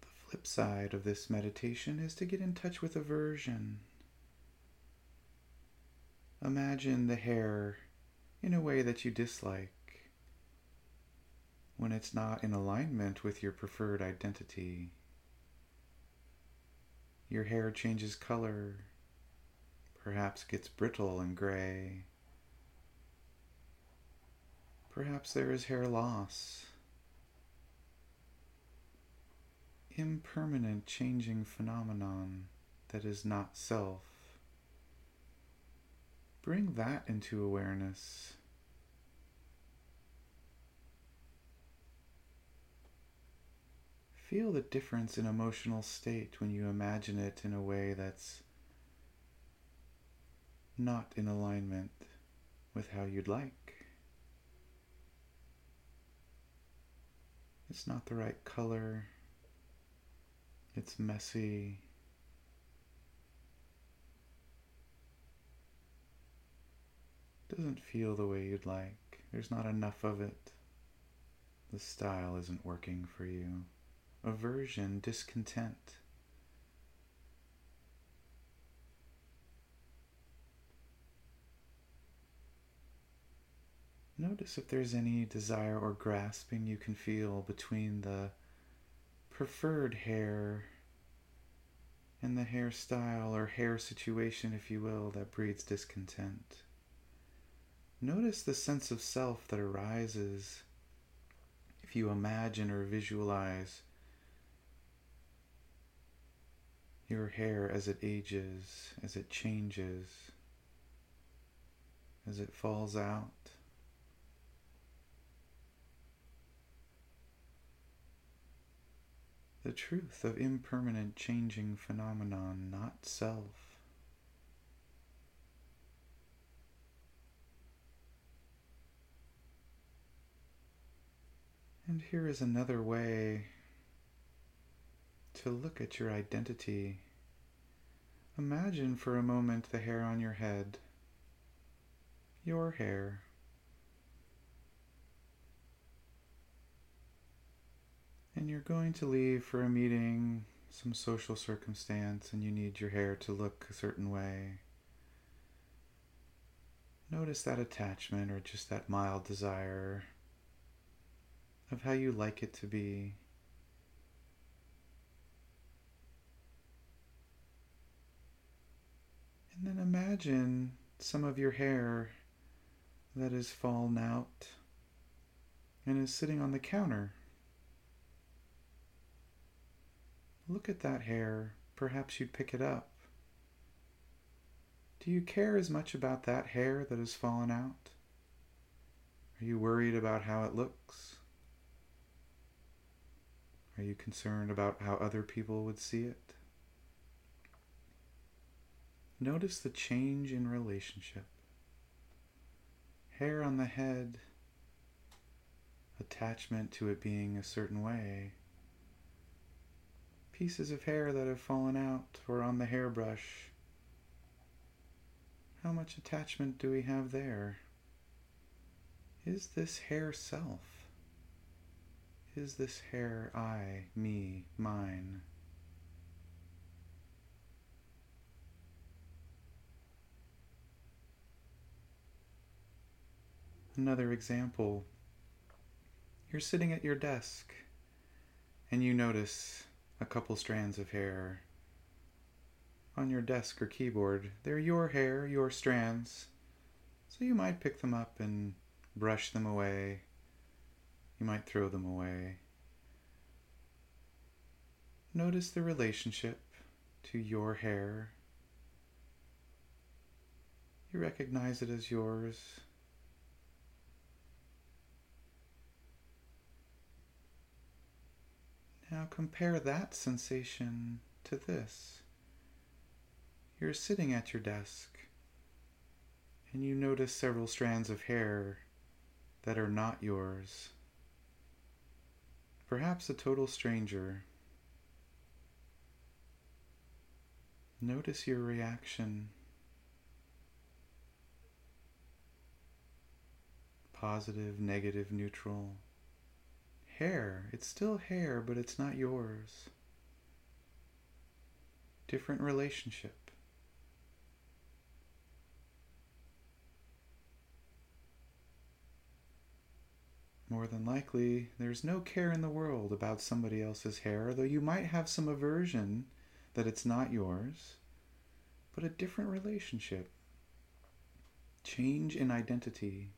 The 0.01 0.07
flip 0.29 0.45
side 0.45 0.93
of 0.93 1.03
this 1.03 1.29
meditation 1.29 1.99
is 1.99 2.13
to 2.15 2.25
get 2.25 2.41
in 2.41 2.53
touch 2.53 2.81
with 2.81 2.95
aversion. 2.95 3.79
Imagine 6.43 7.07
the 7.07 7.15
hair 7.15 7.77
in 8.41 8.53
a 8.53 8.61
way 8.61 8.81
that 8.81 9.03
you 9.03 9.11
dislike 9.11 9.73
when 11.77 11.91
it's 11.91 12.13
not 12.13 12.43
in 12.43 12.53
alignment 12.53 13.23
with 13.23 13.41
your 13.41 13.51
preferred 13.51 14.01
identity. 14.01 14.91
Your 17.29 17.43
hair 17.43 17.69
changes 17.69 18.15
color, 18.15 18.77
perhaps 20.03 20.43
gets 20.43 20.67
brittle 20.67 21.19
and 21.19 21.35
gray. 21.35 22.05
Perhaps 24.89 25.33
there 25.33 25.51
is 25.51 25.65
hair 25.65 25.87
loss. 25.87 26.65
Impermanent 29.91 30.87
changing 30.87 31.45
phenomenon 31.45 32.45
that 32.87 33.05
is 33.05 33.23
not 33.23 33.55
self. 33.55 34.01
Bring 36.41 36.73
that 36.73 37.03
into 37.05 37.43
awareness. 37.43 38.33
Feel 44.29 44.51
the 44.51 44.61
difference 44.61 45.17
in 45.17 45.25
emotional 45.25 45.81
state 45.81 46.39
when 46.39 46.51
you 46.51 46.67
imagine 46.67 47.17
it 47.17 47.41
in 47.43 47.51
a 47.51 47.63
way 47.63 47.93
that's 47.93 48.43
not 50.77 51.11
in 51.15 51.27
alignment 51.27 51.89
with 52.75 52.91
how 52.91 53.05
you'd 53.05 53.27
like. 53.27 53.73
It's 57.71 57.87
not 57.87 58.05
the 58.05 58.13
right 58.13 58.43
color. 58.43 59.05
It's 60.75 60.99
messy. 60.99 61.79
Doesn't 67.49 67.79
feel 67.79 68.15
the 68.15 68.27
way 68.27 68.43
you'd 68.43 68.67
like. 68.67 69.21
There's 69.31 69.49
not 69.49 69.65
enough 69.65 70.03
of 70.03 70.21
it. 70.21 70.51
The 71.73 71.79
style 71.79 72.35
isn't 72.35 72.63
working 72.63 73.07
for 73.17 73.25
you 73.25 73.63
aversion, 74.23 74.99
discontent. 74.99 75.95
Notice 84.17 84.57
if 84.57 84.67
there's 84.67 84.93
any 84.93 85.23
desire 85.23 85.79
or 85.79 85.93
grasping 85.93 86.65
you 86.65 86.75
can 86.75 86.93
feel 86.93 87.41
between 87.47 88.01
the 88.01 88.31
preferred 89.29 89.93
hair 89.93 90.65
and 92.21 92.37
the 92.37 92.43
hairstyle 92.43 93.31
or 93.31 93.45
hair 93.45 93.77
situation, 93.77 94.51
if 94.53 94.69
you 94.69 94.81
will, 94.81 95.09
that 95.11 95.31
breeds 95.31 95.63
discontent. 95.63 96.57
Notice 98.01 98.43
the 98.43 98.53
sense 98.53 98.91
of 98.91 99.01
self 99.01 99.47
that 99.47 99.59
arises 99.59 100.63
if 101.81 101.95
you 101.95 102.09
imagine 102.09 102.69
or 102.69 102.83
visualize 102.83 103.83
your 107.09 107.27
hair 107.27 107.69
as 107.73 107.87
it 107.87 107.97
ages, 108.03 108.93
as 109.03 109.15
it 109.15 109.29
changes, 109.29 110.31
as 112.27 112.39
it 112.39 112.53
falls 112.53 112.95
out. 112.95 113.31
The 119.63 119.71
truth 119.71 120.23
of 120.23 120.37
impermanent 120.37 121.15
changing 121.15 121.75
phenomenon, 121.75 122.69
not 122.71 123.05
self. 123.05 123.75
And 131.87 132.03
here 132.11 132.27
is 132.27 132.39
another 132.39 132.83
way 132.83 133.45
to 135.43 135.49
look 135.49 135.79
at 135.79 135.99
your 135.99 136.11
identity. 136.11 136.99
Imagine 138.37 138.95
for 138.97 139.17
a 139.17 139.23
moment 139.23 139.71
the 139.71 139.79
hair 139.79 140.01
on 140.01 140.19
your 140.19 140.33
head, 140.33 140.77
your 142.43 142.71
hair. 142.71 143.21
And 148.35 148.49
you're 148.49 148.59
going 148.59 148.93
to 148.93 149.05
leave 149.05 149.43
for 149.43 149.63
a 149.63 149.69
meeting, 149.69 150.43
some 150.69 150.93
social 150.93 151.35
circumstance, 151.35 152.33
and 152.33 152.43
you 152.43 152.51
need 152.51 152.79
your 152.79 152.89
hair 152.89 153.15
to 153.17 153.31
look 153.31 153.65
a 153.69 153.73
certain 153.73 154.09
way. 154.09 154.59
Notice 157.09 157.43
that 157.43 157.59
attachment 157.59 158.29
or 158.29 158.39
just 158.41 158.69
that 158.69 158.89
mild 158.89 159.23
desire 159.23 160.03
of 161.71 161.81
how 161.83 161.93
you 161.93 162.11
like 162.11 162.43
it 162.43 162.53
to 162.55 162.67
be. 162.67 163.13
And 169.59 169.77
then 169.77 169.83
imagine 169.83 170.71
some 170.99 171.25
of 171.25 171.37
your 171.37 171.51
hair 171.51 172.11
that 173.15 173.33
is 173.33 173.49
fallen 173.49 173.97
out 173.97 174.47
and 175.85 176.01
is 176.01 176.13
sitting 176.13 176.41
on 176.41 176.51
the 176.51 176.59
counter. 176.59 177.13
Look 180.47 180.69
at 180.69 180.79
that 180.79 181.01
hair. 181.01 181.55
Perhaps 181.75 182.19
you'd 182.19 182.31
pick 182.31 182.53
it 182.53 182.61
up. 182.61 182.89
Do 185.03 185.11
you 185.11 185.21
care 185.21 185.57
as 185.57 185.69
much 185.69 185.93
about 185.93 186.23
that 186.23 186.47
hair 186.47 186.85
that 186.89 186.99
has 186.99 187.13
fallen 187.13 187.51
out? 187.51 187.89
Are 189.41 189.45
you 189.45 189.59
worried 189.59 189.95
about 189.95 190.23
how 190.23 190.43
it 190.43 190.55
looks? 190.55 191.15
Are 193.77 193.83
you 193.83 193.95
concerned 193.95 194.51
about 194.51 194.81
how 194.81 194.95
other 194.95 195.23
people 195.23 195.63
would 195.65 195.79
see 195.79 196.03
it? 196.03 196.33
Notice 199.19 199.59
the 199.59 199.69
change 199.69 200.31
in 200.31 200.47
relationship. 200.47 201.25
Hair 203.17 203.43
on 203.43 203.57
the 203.57 203.65
head, 203.65 204.19
attachment 205.99 206.71
to 206.71 206.87
it 206.87 207.01
being 207.01 207.35
a 207.35 207.43
certain 207.43 207.81
way. 207.81 208.31
Pieces 210.31 210.71
of 210.71 210.83
hair 210.83 211.11
that 211.11 211.27
have 211.27 211.41
fallen 211.41 211.75
out 211.75 212.19
or 212.29 212.41
on 212.41 212.59
the 212.59 212.65
hairbrush. 212.65 213.49
How 215.63 215.73
much 215.73 215.97
attachment 215.97 216.57
do 216.57 216.71
we 216.71 216.83
have 216.83 217.11
there? 217.11 217.59
Is 219.25 219.47
this 219.47 219.79
hair 219.79 220.13
self? 220.13 220.61
Is 222.37 222.53
this 222.53 222.81
hair 222.91 223.31
I, 223.35 223.87
me, 223.97 224.45
mine? 224.57 225.21
Another 233.79 234.11
example 234.11 234.83
you're 236.29 236.41
sitting 236.41 236.73
at 236.73 236.83
your 236.83 236.95
desk 236.95 237.53
and 238.69 238.83
you 238.83 238.93
notice 238.93 239.63
a 240.01 240.05
couple 240.05 240.35
strands 240.35 240.77
of 240.77 240.89
hair 240.89 241.43
on 242.97 243.09
your 243.09 243.21
desk 243.21 243.61
or 243.61 243.67
keyboard. 243.67 244.31
They're 244.43 244.59
your 244.59 244.89
hair, 244.89 245.25
your 245.25 245.49
strands, 245.49 246.27
so 247.07 247.23
you 247.23 247.33
might 247.33 247.61
pick 247.61 247.79
them 247.79 247.93
up 247.93 248.19
and 248.19 248.53
brush 248.97 249.31
them 249.31 249.45
away. 249.45 250.01
You 251.17 251.25
might 251.25 251.45
throw 251.45 251.69
them 251.69 251.85
away. 251.85 252.39
Notice 255.13 255.51
the 255.51 255.61
relationship 255.61 256.41
to 257.03 257.17
your 257.17 257.53
hair. 257.53 258.11
You 260.91 260.99
recognize 260.99 261.61
it 261.61 261.69
as 261.69 261.89
yours. 261.89 262.59
Now 268.91 269.07
compare 269.09 269.59
that 269.59 269.93
sensation 269.93 270.99
to 271.25 271.35
this. 271.35 272.01
You're 273.59 273.73
sitting 273.73 274.13
at 274.13 274.33
your 274.33 274.41
desk 274.41 274.97
and 276.51 276.63
you 276.63 276.73
notice 276.73 277.13
several 277.13 277.45
strands 277.45 277.91
of 277.91 278.03
hair 278.03 278.59
that 279.43 279.59
are 279.59 279.69
not 279.69 279.97
yours. 280.01 280.69
Perhaps 282.67 283.09
a 283.09 283.13
total 283.13 283.45
stranger. 283.45 284.23
Notice 287.79 288.25
your 288.25 288.39
reaction. 288.39 289.29
Positive, 293.93 294.59
negative, 294.59 295.11
neutral 295.11 295.75
hair. 296.99 297.49
It's 297.51 297.67
still 297.67 297.97
hair, 297.97 298.41
but 298.41 298.57
it's 298.57 298.77
not 298.77 298.95
yours. 298.95 299.69
different 302.09 302.41
relationship. 302.41 303.29
More 310.49 310.65
than 310.65 310.83
likely, 310.83 311.51
there's 311.59 311.83
no 311.83 311.99
care 311.99 312.31
in 312.31 312.41
the 312.41 312.49
world 312.49 312.91
about 312.91 313.21
somebody 313.21 313.61
else's 313.61 313.99
hair, 313.99 314.33
though 314.33 314.41
you 314.41 314.59
might 314.59 314.87
have 314.87 315.07
some 315.07 315.27
aversion 315.27 316.05
that 316.55 316.65
it's 316.65 316.85
not 316.85 317.13
yours, 317.13 317.75
but 318.73 318.83
a 318.83 318.89
different 318.89 319.29
relationship. 319.29 320.09
Change 321.63 322.15
in 322.15 322.31
identity. 322.31 323.11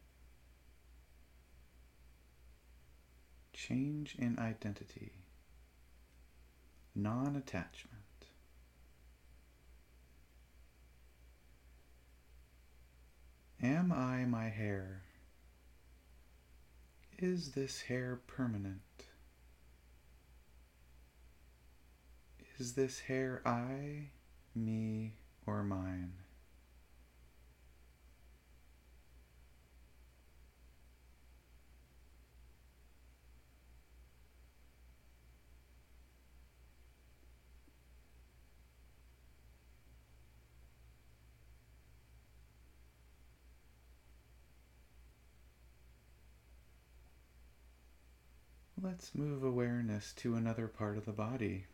Change 3.67 4.15
in 4.17 4.39
identity. 4.39 5.11
Non 6.95 7.35
attachment. 7.35 8.01
Am 13.61 13.91
I 13.91 14.25
my 14.25 14.49
hair? 14.49 15.03
Is 17.19 17.51
this 17.51 17.81
hair 17.81 18.19
permanent? 18.25 18.81
Is 22.57 22.73
this 22.73 23.01
hair 23.01 23.43
I, 23.45 24.09
me, 24.55 25.17
or 25.45 25.61
mine? 25.61 26.20
Let's 48.83 49.13
move 49.13 49.43
awareness 49.43 50.11
to 50.13 50.33
another 50.33 50.67
part 50.67 50.97
of 50.97 51.05
the 51.05 51.11
body. 51.11 51.65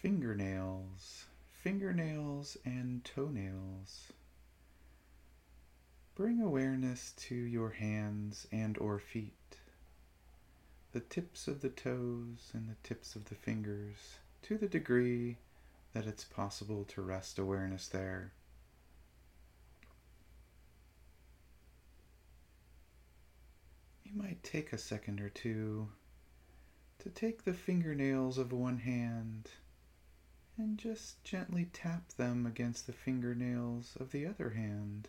Fingernails, 0.00 1.24
fingernails 1.50 2.56
and 2.64 3.04
toenails. 3.04 4.12
Bring 6.14 6.40
awareness 6.40 7.12
to 7.16 7.34
your 7.34 7.70
hands 7.70 8.46
and 8.52 8.78
or 8.78 9.00
feet. 9.00 9.32
The 10.92 11.00
tips 11.00 11.48
of 11.48 11.60
the 11.60 11.68
toes 11.68 12.52
and 12.54 12.68
the 12.68 12.76
tips 12.84 13.16
of 13.16 13.24
the 13.24 13.34
fingers 13.34 14.18
to 14.42 14.58
the 14.58 14.68
degree 14.68 15.38
that 15.92 16.06
it's 16.06 16.22
possible 16.22 16.84
to 16.84 17.02
rest 17.02 17.36
awareness 17.36 17.88
there. 17.88 18.30
Might 24.16 24.42
take 24.42 24.72
a 24.72 24.78
second 24.78 25.20
or 25.20 25.28
two 25.28 25.88
to 26.98 27.10
take 27.10 27.44
the 27.44 27.52
fingernails 27.52 28.38
of 28.38 28.52
one 28.52 28.78
hand 28.78 29.50
and 30.56 30.78
just 30.78 31.22
gently 31.22 31.68
tap 31.72 32.08
them 32.16 32.46
against 32.46 32.86
the 32.86 32.92
fingernails 32.92 33.96
of 34.00 34.10
the 34.10 34.26
other 34.26 34.50
hand. 34.50 35.08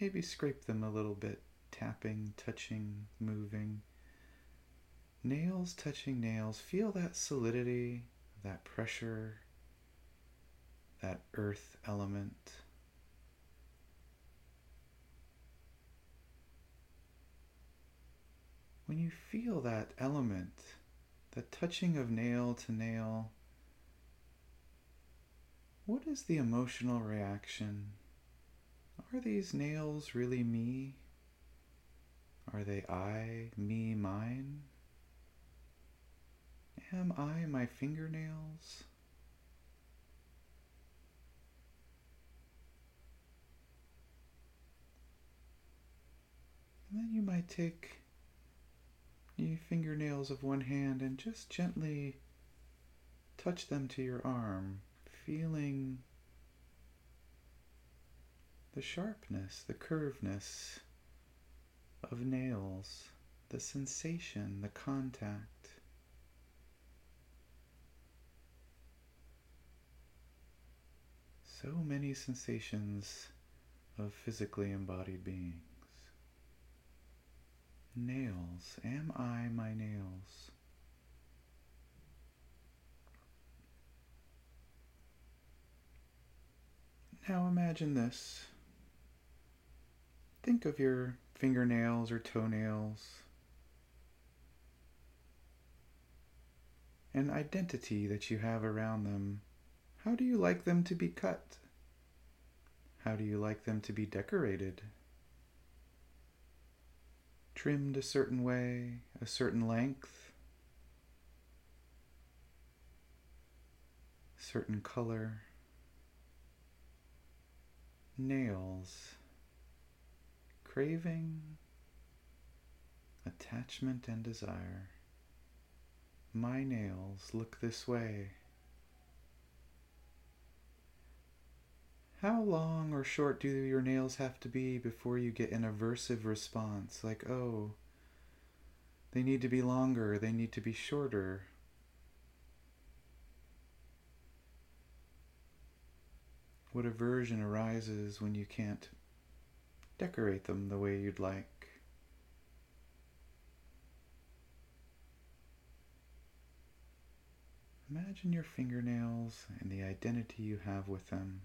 Maybe 0.00 0.22
scrape 0.22 0.64
them 0.64 0.82
a 0.82 0.90
little 0.90 1.14
bit, 1.14 1.42
tapping, 1.70 2.34
touching, 2.36 3.06
moving. 3.20 3.82
Nails 5.22 5.74
touching 5.74 6.20
nails. 6.20 6.60
Feel 6.60 6.90
that 6.92 7.16
solidity, 7.16 8.04
that 8.42 8.64
pressure, 8.64 9.40
that 11.00 11.20
earth 11.34 11.76
element. 11.86 12.52
When 18.88 18.98
you 18.98 19.10
feel 19.10 19.60
that 19.60 19.90
element, 19.98 20.58
the 21.32 21.42
touching 21.42 21.98
of 21.98 22.10
nail 22.10 22.54
to 22.54 22.72
nail, 22.72 23.30
what 25.84 26.06
is 26.06 26.22
the 26.22 26.38
emotional 26.38 26.98
reaction? 27.00 27.90
Are 29.12 29.20
these 29.20 29.52
nails 29.52 30.14
really 30.14 30.42
me? 30.42 30.94
Are 32.54 32.64
they 32.64 32.82
I, 32.88 33.50
me, 33.58 33.94
mine? 33.94 34.62
Am 36.90 37.12
I 37.18 37.44
my 37.44 37.66
fingernails? 37.66 38.84
And 46.90 47.00
then 47.00 47.10
you 47.12 47.20
might 47.20 47.48
take 47.48 47.98
your 49.46 49.58
fingernails 49.68 50.30
of 50.30 50.42
one 50.42 50.60
hand 50.60 51.00
and 51.00 51.16
just 51.16 51.48
gently 51.48 52.16
touch 53.36 53.68
them 53.68 53.86
to 53.88 54.02
your 54.02 54.20
arm, 54.24 54.80
feeling 55.24 55.98
the 58.72 58.82
sharpness, 58.82 59.64
the 59.66 59.74
curvedness 59.74 60.80
of 62.10 62.20
nails, 62.20 63.08
the 63.48 63.60
sensation, 63.60 64.60
the 64.60 64.68
contact. 64.68 65.70
So 71.62 71.68
many 71.84 72.14
sensations 72.14 73.28
of 73.98 74.12
physically 74.12 74.70
embodied 74.70 75.24
being. 75.24 75.60
Nails. 78.06 78.76
Am 78.84 79.12
I 79.16 79.48
my 79.52 79.74
nails? 79.74 80.50
Now 87.28 87.46
imagine 87.46 87.94
this. 87.94 88.46
Think 90.42 90.64
of 90.64 90.78
your 90.78 91.18
fingernails 91.34 92.10
or 92.10 92.18
toenails. 92.18 93.06
An 97.12 97.30
identity 97.30 98.06
that 98.06 98.30
you 98.30 98.38
have 98.38 98.64
around 98.64 99.04
them. 99.04 99.40
How 100.04 100.14
do 100.14 100.24
you 100.24 100.38
like 100.38 100.64
them 100.64 100.84
to 100.84 100.94
be 100.94 101.08
cut? 101.08 101.56
How 102.98 103.16
do 103.16 103.24
you 103.24 103.38
like 103.38 103.64
them 103.64 103.80
to 103.82 103.92
be 103.92 104.06
decorated? 104.06 104.82
Trimmed 107.58 107.96
a 107.96 108.02
certain 108.02 108.44
way, 108.44 108.92
a 109.20 109.26
certain 109.26 109.66
length, 109.66 110.30
certain 114.38 114.80
color, 114.80 115.40
nails, 118.16 119.16
craving, 120.62 121.40
attachment, 123.26 124.06
and 124.06 124.22
desire. 124.22 124.90
My 126.32 126.62
nails 126.62 127.30
look 127.32 127.58
this 127.60 127.88
way. 127.88 128.28
How 132.22 132.42
long 132.42 132.92
or 132.92 133.04
short 133.04 133.38
do 133.38 133.48
your 133.48 133.80
nails 133.80 134.16
have 134.16 134.40
to 134.40 134.48
be 134.48 134.76
before 134.76 135.18
you 135.18 135.30
get 135.30 135.52
an 135.52 135.62
aversive 135.62 136.24
response? 136.24 137.04
Like, 137.04 137.30
oh, 137.30 137.74
they 139.12 139.22
need 139.22 139.40
to 139.42 139.48
be 139.48 139.62
longer, 139.62 140.18
they 140.18 140.32
need 140.32 140.50
to 140.52 140.60
be 140.60 140.72
shorter. 140.72 141.42
What 146.72 146.86
aversion 146.86 147.40
arises 147.40 148.20
when 148.20 148.34
you 148.34 148.46
can't 148.46 148.88
decorate 149.96 150.44
them 150.44 150.70
the 150.70 150.78
way 150.78 150.98
you'd 150.98 151.20
like? 151.20 151.68
Imagine 157.88 158.32
your 158.32 158.42
fingernails 158.42 159.46
and 159.60 159.70
the 159.70 159.84
identity 159.84 160.42
you 160.42 160.58
have 160.64 160.88
with 160.88 161.08
them 161.10 161.42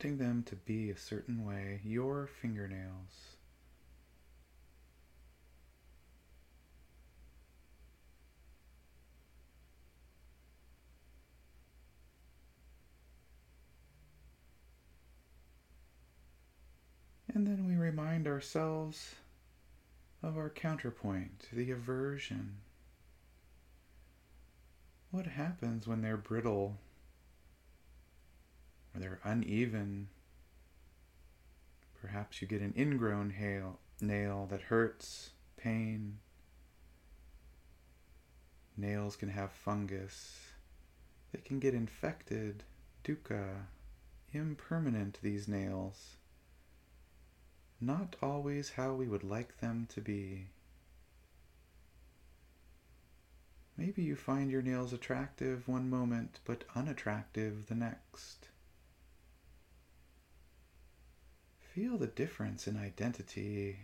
wanting 0.00 0.16
them 0.16 0.42
to 0.42 0.56
be 0.56 0.88
a 0.88 0.96
certain 0.96 1.44
way, 1.44 1.78
your 1.84 2.26
fingernails. 2.40 3.36
And 17.34 17.46
then 17.46 17.66
we 17.68 17.74
remind 17.74 18.26
ourselves 18.26 19.16
of 20.22 20.38
our 20.38 20.48
counterpoint, 20.48 21.48
the 21.52 21.70
aversion. 21.72 22.56
What 25.10 25.26
happens 25.26 25.86
when 25.86 26.00
they're 26.00 26.16
brittle 26.16 26.78
or 28.94 29.00
they're 29.00 29.20
uneven? 29.24 30.08
Perhaps 32.00 32.40
you 32.40 32.48
get 32.48 32.62
an 32.62 32.74
ingrown 32.76 33.30
hail, 33.30 33.78
nail 34.00 34.46
that 34.50 34.62
hurts, 34.62 35.30
pain. 35.56 36.18
Nails 38.76 39.16
can 39.16 39.28
have 39.28 39.52
fungus. 39.52 40.52
They 41.32 41.40
can 41.40 41.58
get 41.58 41.74
infected, 41.74 42.64
dukkha, 43.04 43.66
impermanent, 44.32 45.18
these 45.22 45.46
nails. 45.46 46.16
Not 47.80 48.16
always 48.22 48.70
how 48.70 48.94
we 48.94 49.06
would 49.06 49.24
like 49.24 49.58
them 49.60 49.86
to 49.90 50.00
be. 50.00 50.48
Maybe 53.76 54.02
you 54.02 54.16
find 54.16 54.50
your 54.50 54.62
nails 54.62 54.92
attractive 54.92 55.66
one 55.66 55.88
moment, 55.88 56.40
but 56.44 56.64
unattractive 56.74 57.66
the 57.66 57.74
next. 57.74 58.48
Feel 61.74 61.98
the 61.98 62.08
difference 62.08 62.66
in 62.66 62.76
identity. 62.76 63.78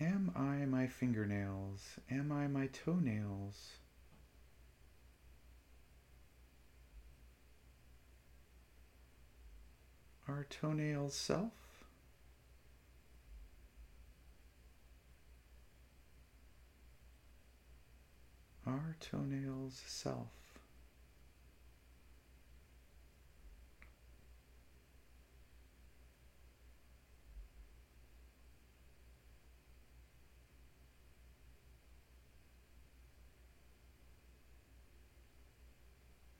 Am 0.00 0.32
I 0.34 0.64
my 0.64 0.86
fingernails? 0.86 1.98
Am 2.10 2.32
I 2.32 2.46
my 2.46 2.68
toenails? 2.68 3.72
Are 10.26 10.46
toenails 10.48 11.14
self? 11.14 11.52
Are 18.66 18.96
toenails 18.98 19.82
self? 19.86 20.28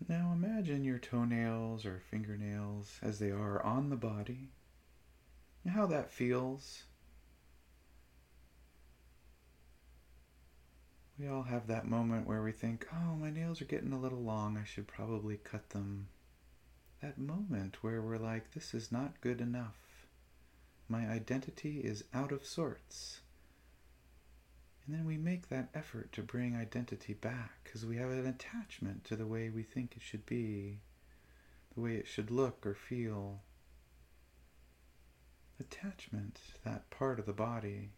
Now 0.06 0.34
imagine 0.64 0.84
your 0.84 0.98
toenails 0.98 1.84
or 1.84 2.00
fingernails 2.10 2.98
as 3.02 3.18
they 3.18 3.30
are 3.30 3.62
on 3.62 3.90
the 3.90 3.96
body, 3.96 4.48
how 5.70 5.84
that 5.84 6.10
feels. 6.10 6.84
We 11.18 11.28
all 11.28 11.42
have 11.42 11.66
that 11.66 11.86
moment 11.86 12.26
where 12.26 12.42
we 12.42 12.52
think, 12.52 12.86
oh, 12.90 13.14
my 13.14 13.28
nails 13.28 13.60
are 13.60 13.66
getting 13.66 13.92
a 13.92 14.00
little 14.00 14.22
long, 14.22 14.56
I 14.56 14.64
should 14.64 14.86
probably 14.86 15.36
cut 15.36 15.68
them. 15.68 16.08
That 17.02 17.18
moment 17.18 17.82
where 17.82 18.00
we're 18.00 18.16
like, 18.16 18.52
this 18.52 18.72
is 18.72 18.90
not 18.90 19.20
good 19.20 19.42
enough. 19.42 20.06
My 20.88 21.06
identity 21.06 21.80
is 21.80 22.04
out 22.14 22.32
of 22.32 22.46
sorts. 22.46 23.20
And 24.86 24.94
then 24.94 25.06
we 25.06 25.16
make 25.16 25.48
that 25.48 25.70
effort 25.74 26.12
to 26.12 26.22
bring 26.22 26.56
identity 26.56 27.14
back 27.14 27.64
because 27.64 27.86
we 27.86 27.96
have 27.96 28.10
an 28.10 28.26
attachment 28.26 29.04
to 29.04 29.16
the 29.16 29.26
way 29.26 29.48
we 29.48 29.62
think 29.62 29.94
it 29.96 30.02
should 30.02 30.26
be, 30.26 30.80
the 31.74 31.80
way 31.80 31.96
it 31.96 32.06
should 32.06 32.30
look 32.30 32.66
or 32.66 32.74
feel. 32.74 33.40
Attachment 35.58 36.34
to 36.34 36.64
that 36.64 36.90
part 36.90 37.18
of 37.18 37.24
the 37.24 37.32
body. 37.32 37.92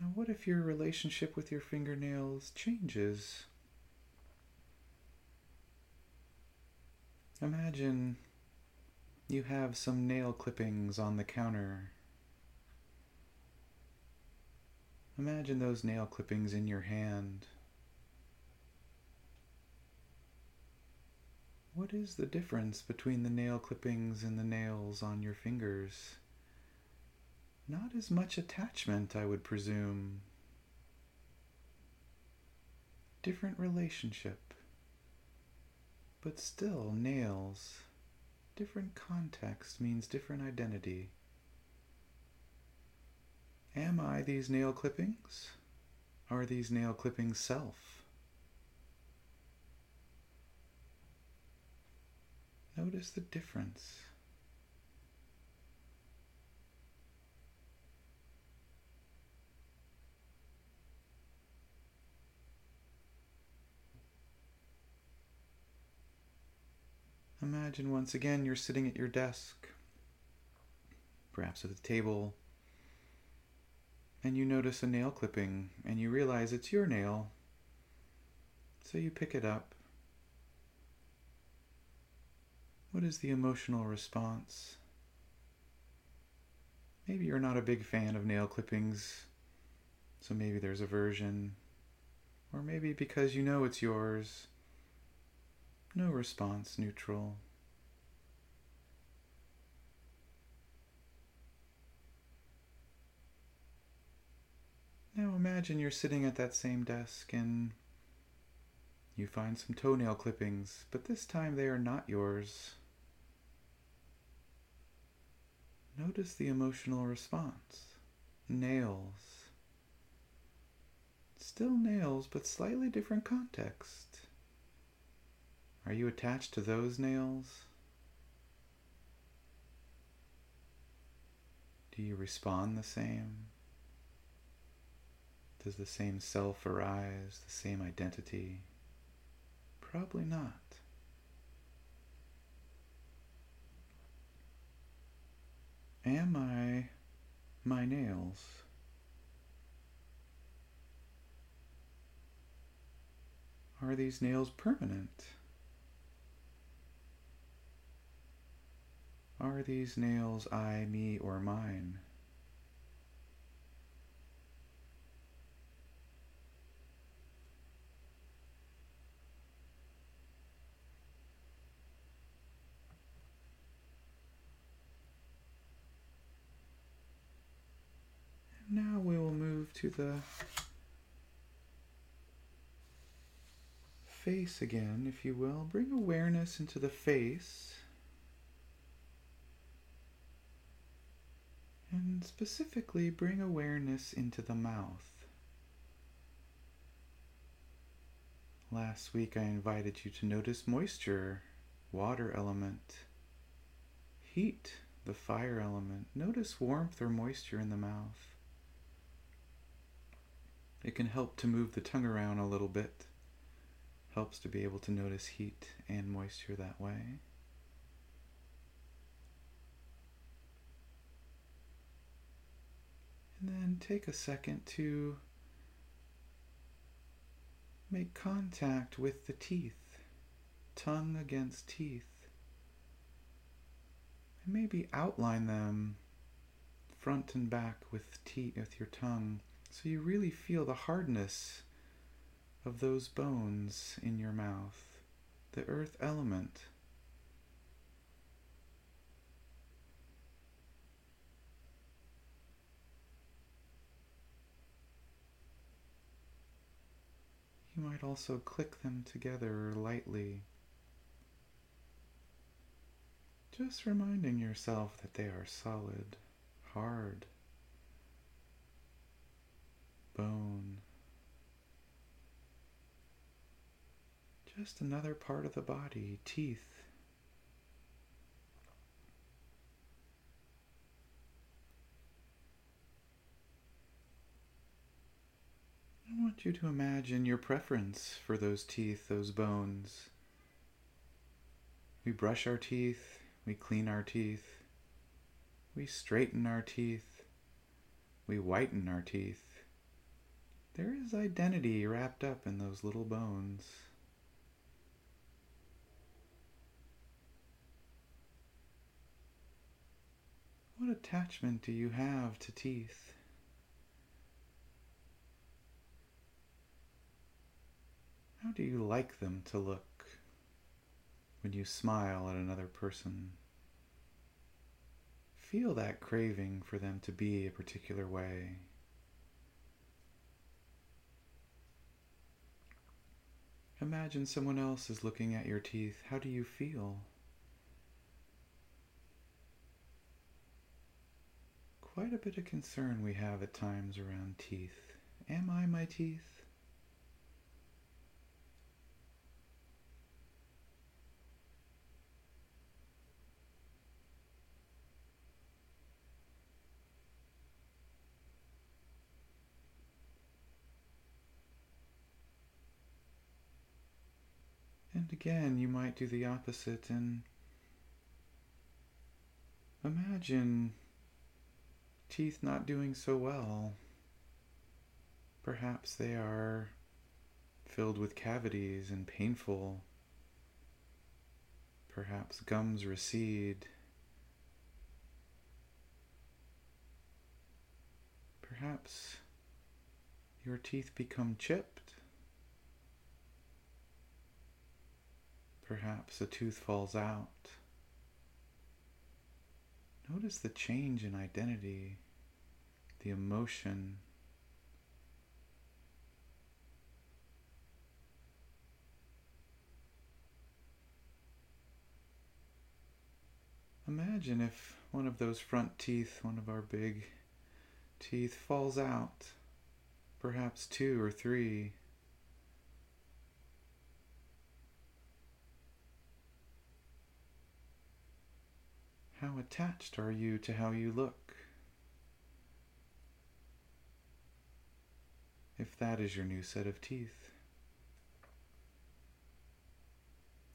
Now, 0.00 0.08
what 0.14 0.30
if 0.30 0.46
your 0.46 0.62
relationship 0.62 1.36
with 1.36 1.52
your 1.52 1.60
fingernails 1.60 2.50
changes? 2.54 3.44
Imagine 7.42 8.16
you 9.32 9.42
have 9.44 9.76
some 9.76 10.06
nail 10.06 10.32
clippings 10.32 10.98
on 10.98 11.16
the 11.16 11.24
counter. 11.24 11.90
Imagine 15.18 15.58
those 15.58 15.82
nail 15.82 16.04
clippings 16.04 16.52
in 16.52 16.66
your 16.66 16.82
hand. 16.82 17.46
What 21.74 21.94
is 21.94 22.16
the 22.16 22.26
difference 22.26 22.82
between 22.82 23.22
the 23.22 23.30
nail 23.30 23.58
clippings 23.58 24.22
and 24.22 24.38
the 24.38 24.44
nails 24.44 25.02
on 25.02 25.22
your 25.22 25.34
fingers? 25.34 26.16
Not 27.66 27.94
as 27.96 28.10
much 28.10 28.36
attachment, 28.36 29.16
I 29.16 29.24
would 29.24 29.42
presume. 29.42 30.20
Different 33.22 33.58
relationship, 33.58 34.52
but 36.20 36.38
still 36.38 36.92
nails. 36.94 37.78
Different 38.54 38.94
context 38.94 39.80
means 39.80 40.06
different 40.06 40.42
identity. 40.42 41.10
Am 43.74 43.98
I 43.98 44.20
these 44.20 44.50
nail 44.50 44.72
clippings? 44.72 45.50
Are 46.30 46.44
these 46.44 46.70
nail 46.70 46.92
clippings 46.92 47.38
self? 47.38 48.04
Notice 52.76 53.10
the 53.10 53.20
difference. 53.20 54.00
Imagine 67.42 67.90
once 67.90 68.14
again 68.14 68.46
you're 68.46 68.54
sitting 68.54 68.86
at 68.86 68.96
your 68.96 69.08
desk, 69.08 69.68
perhaps 71.32 71.64
at 71.64 71.74
the 71.74 71.82
table, 71.82 72.34
and 74.22 74.36
you 74.36 74.44
notice 74.44 74.84
a 74.84 74.86
nail 74.86 75.10
clipping 75.10 75.70
and 75.84 75.98
you 75.98 76.08
realize 76.08 76.52
it's 76.52 76.72
your 76.72 76.86
nail. 76.86 77.32
So 78.84 78.96
you 78.96 79.10
pick 79.10 79.34
it 79.34 79.44
up. 79.44 79.74
What 82.92 83.02
is 83.02 83.18
the 83.18 83.30
emotional 83.30 83.86
response? 83.86 84.76
Maybe 87.08 87.24
you're 87.24 87.40
not 87.40 87.56
a 87.56 87.62
big 87.62 87.84
fan 87.84 88.14
of 88.14 88.24
nail 88.24 88.46
clippings, 88.46 89.26
so 90.20 90.32
maybe 90.32 90.60
there's 90.60 90.80
aversion. 90.80 91.56
Or 92.52 92.62
maybe 92.62 92.92
because 92.92 93.34
you 93.34 93.42
know 93.42 93.64
it's 93.64 93.82
yours, 93.82 94.46
no 95.94 96.10
response, 96.10 96.78
neutral. 96.78 97.36
Now 105.14 105.34
imagine 105.36 105.78
you're 105.78 105.90
sitting 105.90 106.24
at 106.24 106.36
that 106.36 106.54
same 106.54 106.84
desk 106.84 107.32
and 107.32 107.72
you 109.14 109.26
find 109.26 109.58
some 109.58 109.74
toenail 109.74 110.14
clippings, 110.14 110.86
but 110.90 111.04
this 111.04 111.26
time 111.26 111.56
they 111.56 111.66
are 111.66 111.78
not 111.78 112.04
yours. 112.08 112.76
Notice 115.98 116.34
the 116.34 116.48
emotional 116.48 117.04
response. 117.04 117.94
Nails. 118.48 119.44
Still 121.36 121.76
nails, 121.76 122.26
but 122.26 122.46
slightly 122.46 122.88
different 122.88 123.24
context. 123.24 124.11
Are 125.86 125.92
you 125.92 126.06
attached 126.06 126.54
to 126.54 126.60
those 126.60 126.98
nails? 126.98 127.64
Do 131.96 132.02
you 132.02 132.16
respond 132.16 132.78
the 132.78 132.82
same? 132.82 133.48
Does 135.64 135.76
the 135.76 135.86
same 135.86 136.20
self 136.20 136.64
arise, 136.66 137.40
the 137.44 137.52
same 137.52 137.82
identity? 137.82 138.62
Probably 139.80 140.24
not. 140.24 140.52
Am 146.04 146.36
I 146.36 146.88
my 147.64 147.84
nails? 147.84 148.42
Are 153.80 153.94
these 153.94 154.22
nails 154.22 154.50
permanent? 154.50 155.24
Are 159.42 159.62
these 159.62 159.96
nails 159.96 160.46
I, 160.52 160.86
me, 160.88 161.18
or 161.18 161.40
mine? 161.40 161.98
now 178.72 178.98
we 178.98 179.18
will 179.18 179.32
move 179.32 179.70
to 179.74 179.90
the 179.90 180.14
face 184.06 184.62
again, 184.62 185.04
if 185.06 185.26
you 185.26 185.34
will. 185.34 185.68
Bring 185.70 185.92
awareness 185.92 186.58
into 186.58 186.78
the 186.78 186.88
face. 186.88 187.81
And 191.92 192.24
specifically, 192.24 193.10
bring 193.10 193.40
awareness 193.42 194.14
into 194.14 194.40
the 194.40 194.54
mouth. 194.54 195.26
Last 198.70 199.12
week, 199.12 199.36
I 199.36 199.42
invited 199.42 200.02
you 200.02 200.10
to 200.12 200.26
notice 200.26 200.66
moisture, 200.66 201.42
water 201.92 202.34
element, 202.34 202.94
heat, 204.22 204.72
the 205.04 205.12
fire 205.12 205.60
element. 205.62 206.06
Notice 206.14 206.58
warmth 206.58 207.02
or 207.02 207.10
moisture 207.10 207.60
in 207.60 207.68
the 207.68 207.76
mouth. 207.76 208.34
It 210.82 210.94
can 210.94 211.06
help 211.06 211.36
to 211.36 211.46
move 211.46 211.72
the 211.72 211.82
tongue 211.82 212.06
around 212.06 212.38
a 212.38 212.48
little 212.48 212.68
bit. 212.68 213.04
Helps 214.14 214.38
to 214.40 214.48
be 214.48 214.62
able 214.62 214.78
to 214.80 214.90
notice 214.90 215.26
heat 215.26 215.68
and 215.88 216.08
moisture 216.08 216.56
that 216.56 216.80
way. 216.80 217.18
And 223.42 223.50
then 223.50 223.76
take 223.80 224.06
a 224.06 224.12
second 224.12 224.64
to 224.66 225.16
make 227.90 228.14
contact 228.14 229.00
with 229.00 229.26
the 229.26 229.32
teeth, 229.32 229.98
tongue 230.76 231.18
against 231.20 231.68
teeth. 231.68 232.04
And 234.44 234.54
maybe 234.54 234.88
outline 234.92 235.48
them 235.48 235.96
front 237.00 237.34
and 237.34 237.50
back 237.50 237.78
with 237.90 238.24
teeth 238.24 238.56
with 238.56 238.78
your 238.78 238.88
tongue 238.92 239.40
so 239.70 239.88
you 239.88 240.00
really 240.00 240.30
feel 240.30 240.64
the 240.64 240.74
hardness 240.74 241.62
of 242.64 242.78
those 242.78 243.08
bones 243.08 243.98
in 244.02 244.18
your 244.18 244.32
mouth, 244.32 244.84
the 245.52 245.64
earth 245.64 245.96
element. 246.00 246.66
You 257.76 257.82
might 257.82 258.02
also 258.02 258.38
click 258.38 258.82
them 258.82 259.04
together 259.10 259.72
lightly, 259.74 260.42
just 263.56 263.86
reminding 263.86 264.38
yourself 264.38 264.96
that 264.98 265.14
they 265.14 265.24
are 265.24 265.46
solid, 265.46 266.16
hard 266.72 267.26
bone. 270.14 270.78
Just 274.58 274.80
another 274.82 275.14
part 275.14 275.46
of 275.46 275.54
the 275.54 275.62
body, 275.62 276.18
teeth. 276.24 276.81
I 286.12 286.22
want 286.22 286.44
you 286.44 286.52
to 286.52 286.66
imagine 286.66 287.24
your 287.24 287.38
preference 287.38 288.18
for 288.26 288.36
those 288.36 288.64
teeth, 288.64 289.08
those 289.08 289.30
bones. 289.30 290.10
We 292.04 292.12
brush 292.12 292.46
our 292.46 292.58
teeth, 292.58 293.20
we 293.46 293.54
clean 293.54 293.88
our 293.88 294.02
teeth, 294.02 294.58
we 295.74 295.86
straighten 295.86 296.46
our 296.46 296.60
teeth, 296.60 297.22
we 298.26 298.38
whiten 298.38 298.88
our 298.88 299.00
teeth. 299.00 299.62
There 300.74 300.94
is 300.94 301.14
identity 301.14 301.86
wrapped 301.86 302.24
up 302.24 302.46
in 302.46 302.58
those 302.58 302.84
little 302.84 303.04
bones. 303.04 303.70
What 310.76 310.90
attachment 310.90 311.62
do 311.62 311.72
you 311.72 311.88
have 311.88 312.38
to 312.40 312.52
teeth? 312.52 313.14
How 318.42 318.50
do 318.50 318.64
you 318.64 318.82
like 318.82 319.20
them 319.20 319.42
to 319.46 319.58
look 319.58 320.04
when 321.42 321.52
you 321.52 321.64
smile 321.64 322.28
at 322.28 322.34
another 322.34 322.66
person? 322.66 323.30
Feel 325.38 325.74
that 325.74 326.00
craving 326.00 326.62
for 326.64 326.78
them 326.78 326.98
to 327.04 327.12
be 327.12 327.46
a 327.46 327.52
particular 327.52 328.06
way. 328.06 328.56
Imagine 333.80 334.26
someone 334.26 334.58
else 334.58 334.90
is 334.90 335.04
looking 335.04 335.34
at 335.34 335.46
your 335.46 335.60
teeth. 335.60 335.98
How 336.08 336.18
do 336.18 336.28
you 336.28 336.42
feel? 336.42 336.96
Quite 341.80 342.12
a 342.12 342.18
bit 342.18 342.38
of 342.38 342.44
concern 342.44 343.02
we 343.04 343.14
have 343.14 343.42
at 343.42 343.54
times 343.54 343.98
around 343.98 344.36
teeth. 344.38 344.92
Am 345.28 345.48
I 345.48 345.66
my 345.66 345.84
teeth? 345.84 346.32
And 364.94 365.08
again, 365.24 365.56
you 365.56 365.68
might 365.68 365.94
do 365.94 366.06
the 366.08 366.24
opposite 366.24 366.90
and 366.90 367.22
imagine 369.84 370.72
teeth 372.08 372.40
not 372.42 372.66
doing 372.66 372.92
so 372.92 373.16
well. 373.16 373.74
Perhaps 375.44 375.94
they 375.94 376.14
are 376.14 376.70
filled 377.64 377.98
with 377.98 378.16
cavities 378.16 378.90
and 378.90 379.06
painful. 379.06 379.84
Perhaps 381.88 382.40
gums 382.40 382.84
recede. 382.84 383.66
Perhaps 388.40 389.18
your 390.44 390.56
teeth 390.58 390.90
become 390.96 391.36
chipped. 391.38 391.81
Perhaps 395.72 396.20
a 396.20 396.26
tooth 396.26 396.58
falls 396.58 396.94
out. 396.94 397.48
Notice 400.06 400.36
the 400.36 400.50
change 400.50 401.02
in 401.02 401.14
identity, 401.14 401.96
the 403.00 403.08
emotion. 403.08 403.96
Imagine 413.88 414.42
if 414.42 414.76
one 414.90 415.06
of 415.06 415.16
those 415.16 415.40
front 415.40 415.78
teeth, 415.78 416.18
one 416.20 416.36
of 416.36 416.50
our 416.50 416.60
big 416.60 417.06
teeth, 417.98 418.34
falls 418.34 418.76
out, 418.76 419.28
perhaps 420.20 420.66
two 420.66 421.02
or 421.02 421.10
three. 421.10 421.72
How 429.22 429.38
attached 429.38 430.00
are 430.00 430.10
you 430.10 430.36
to 430.38 430.52
how 430.52 430.72
you 430.72 430.90
look? 430.90 431.36
If 435.56 435.78
that 435.78 436.00
is 436.00 436.16
your 436.16 436.24
new 436.24 436.42
set 436.42 436.66
of 436.66 436.80
teeth, 436.80 437.30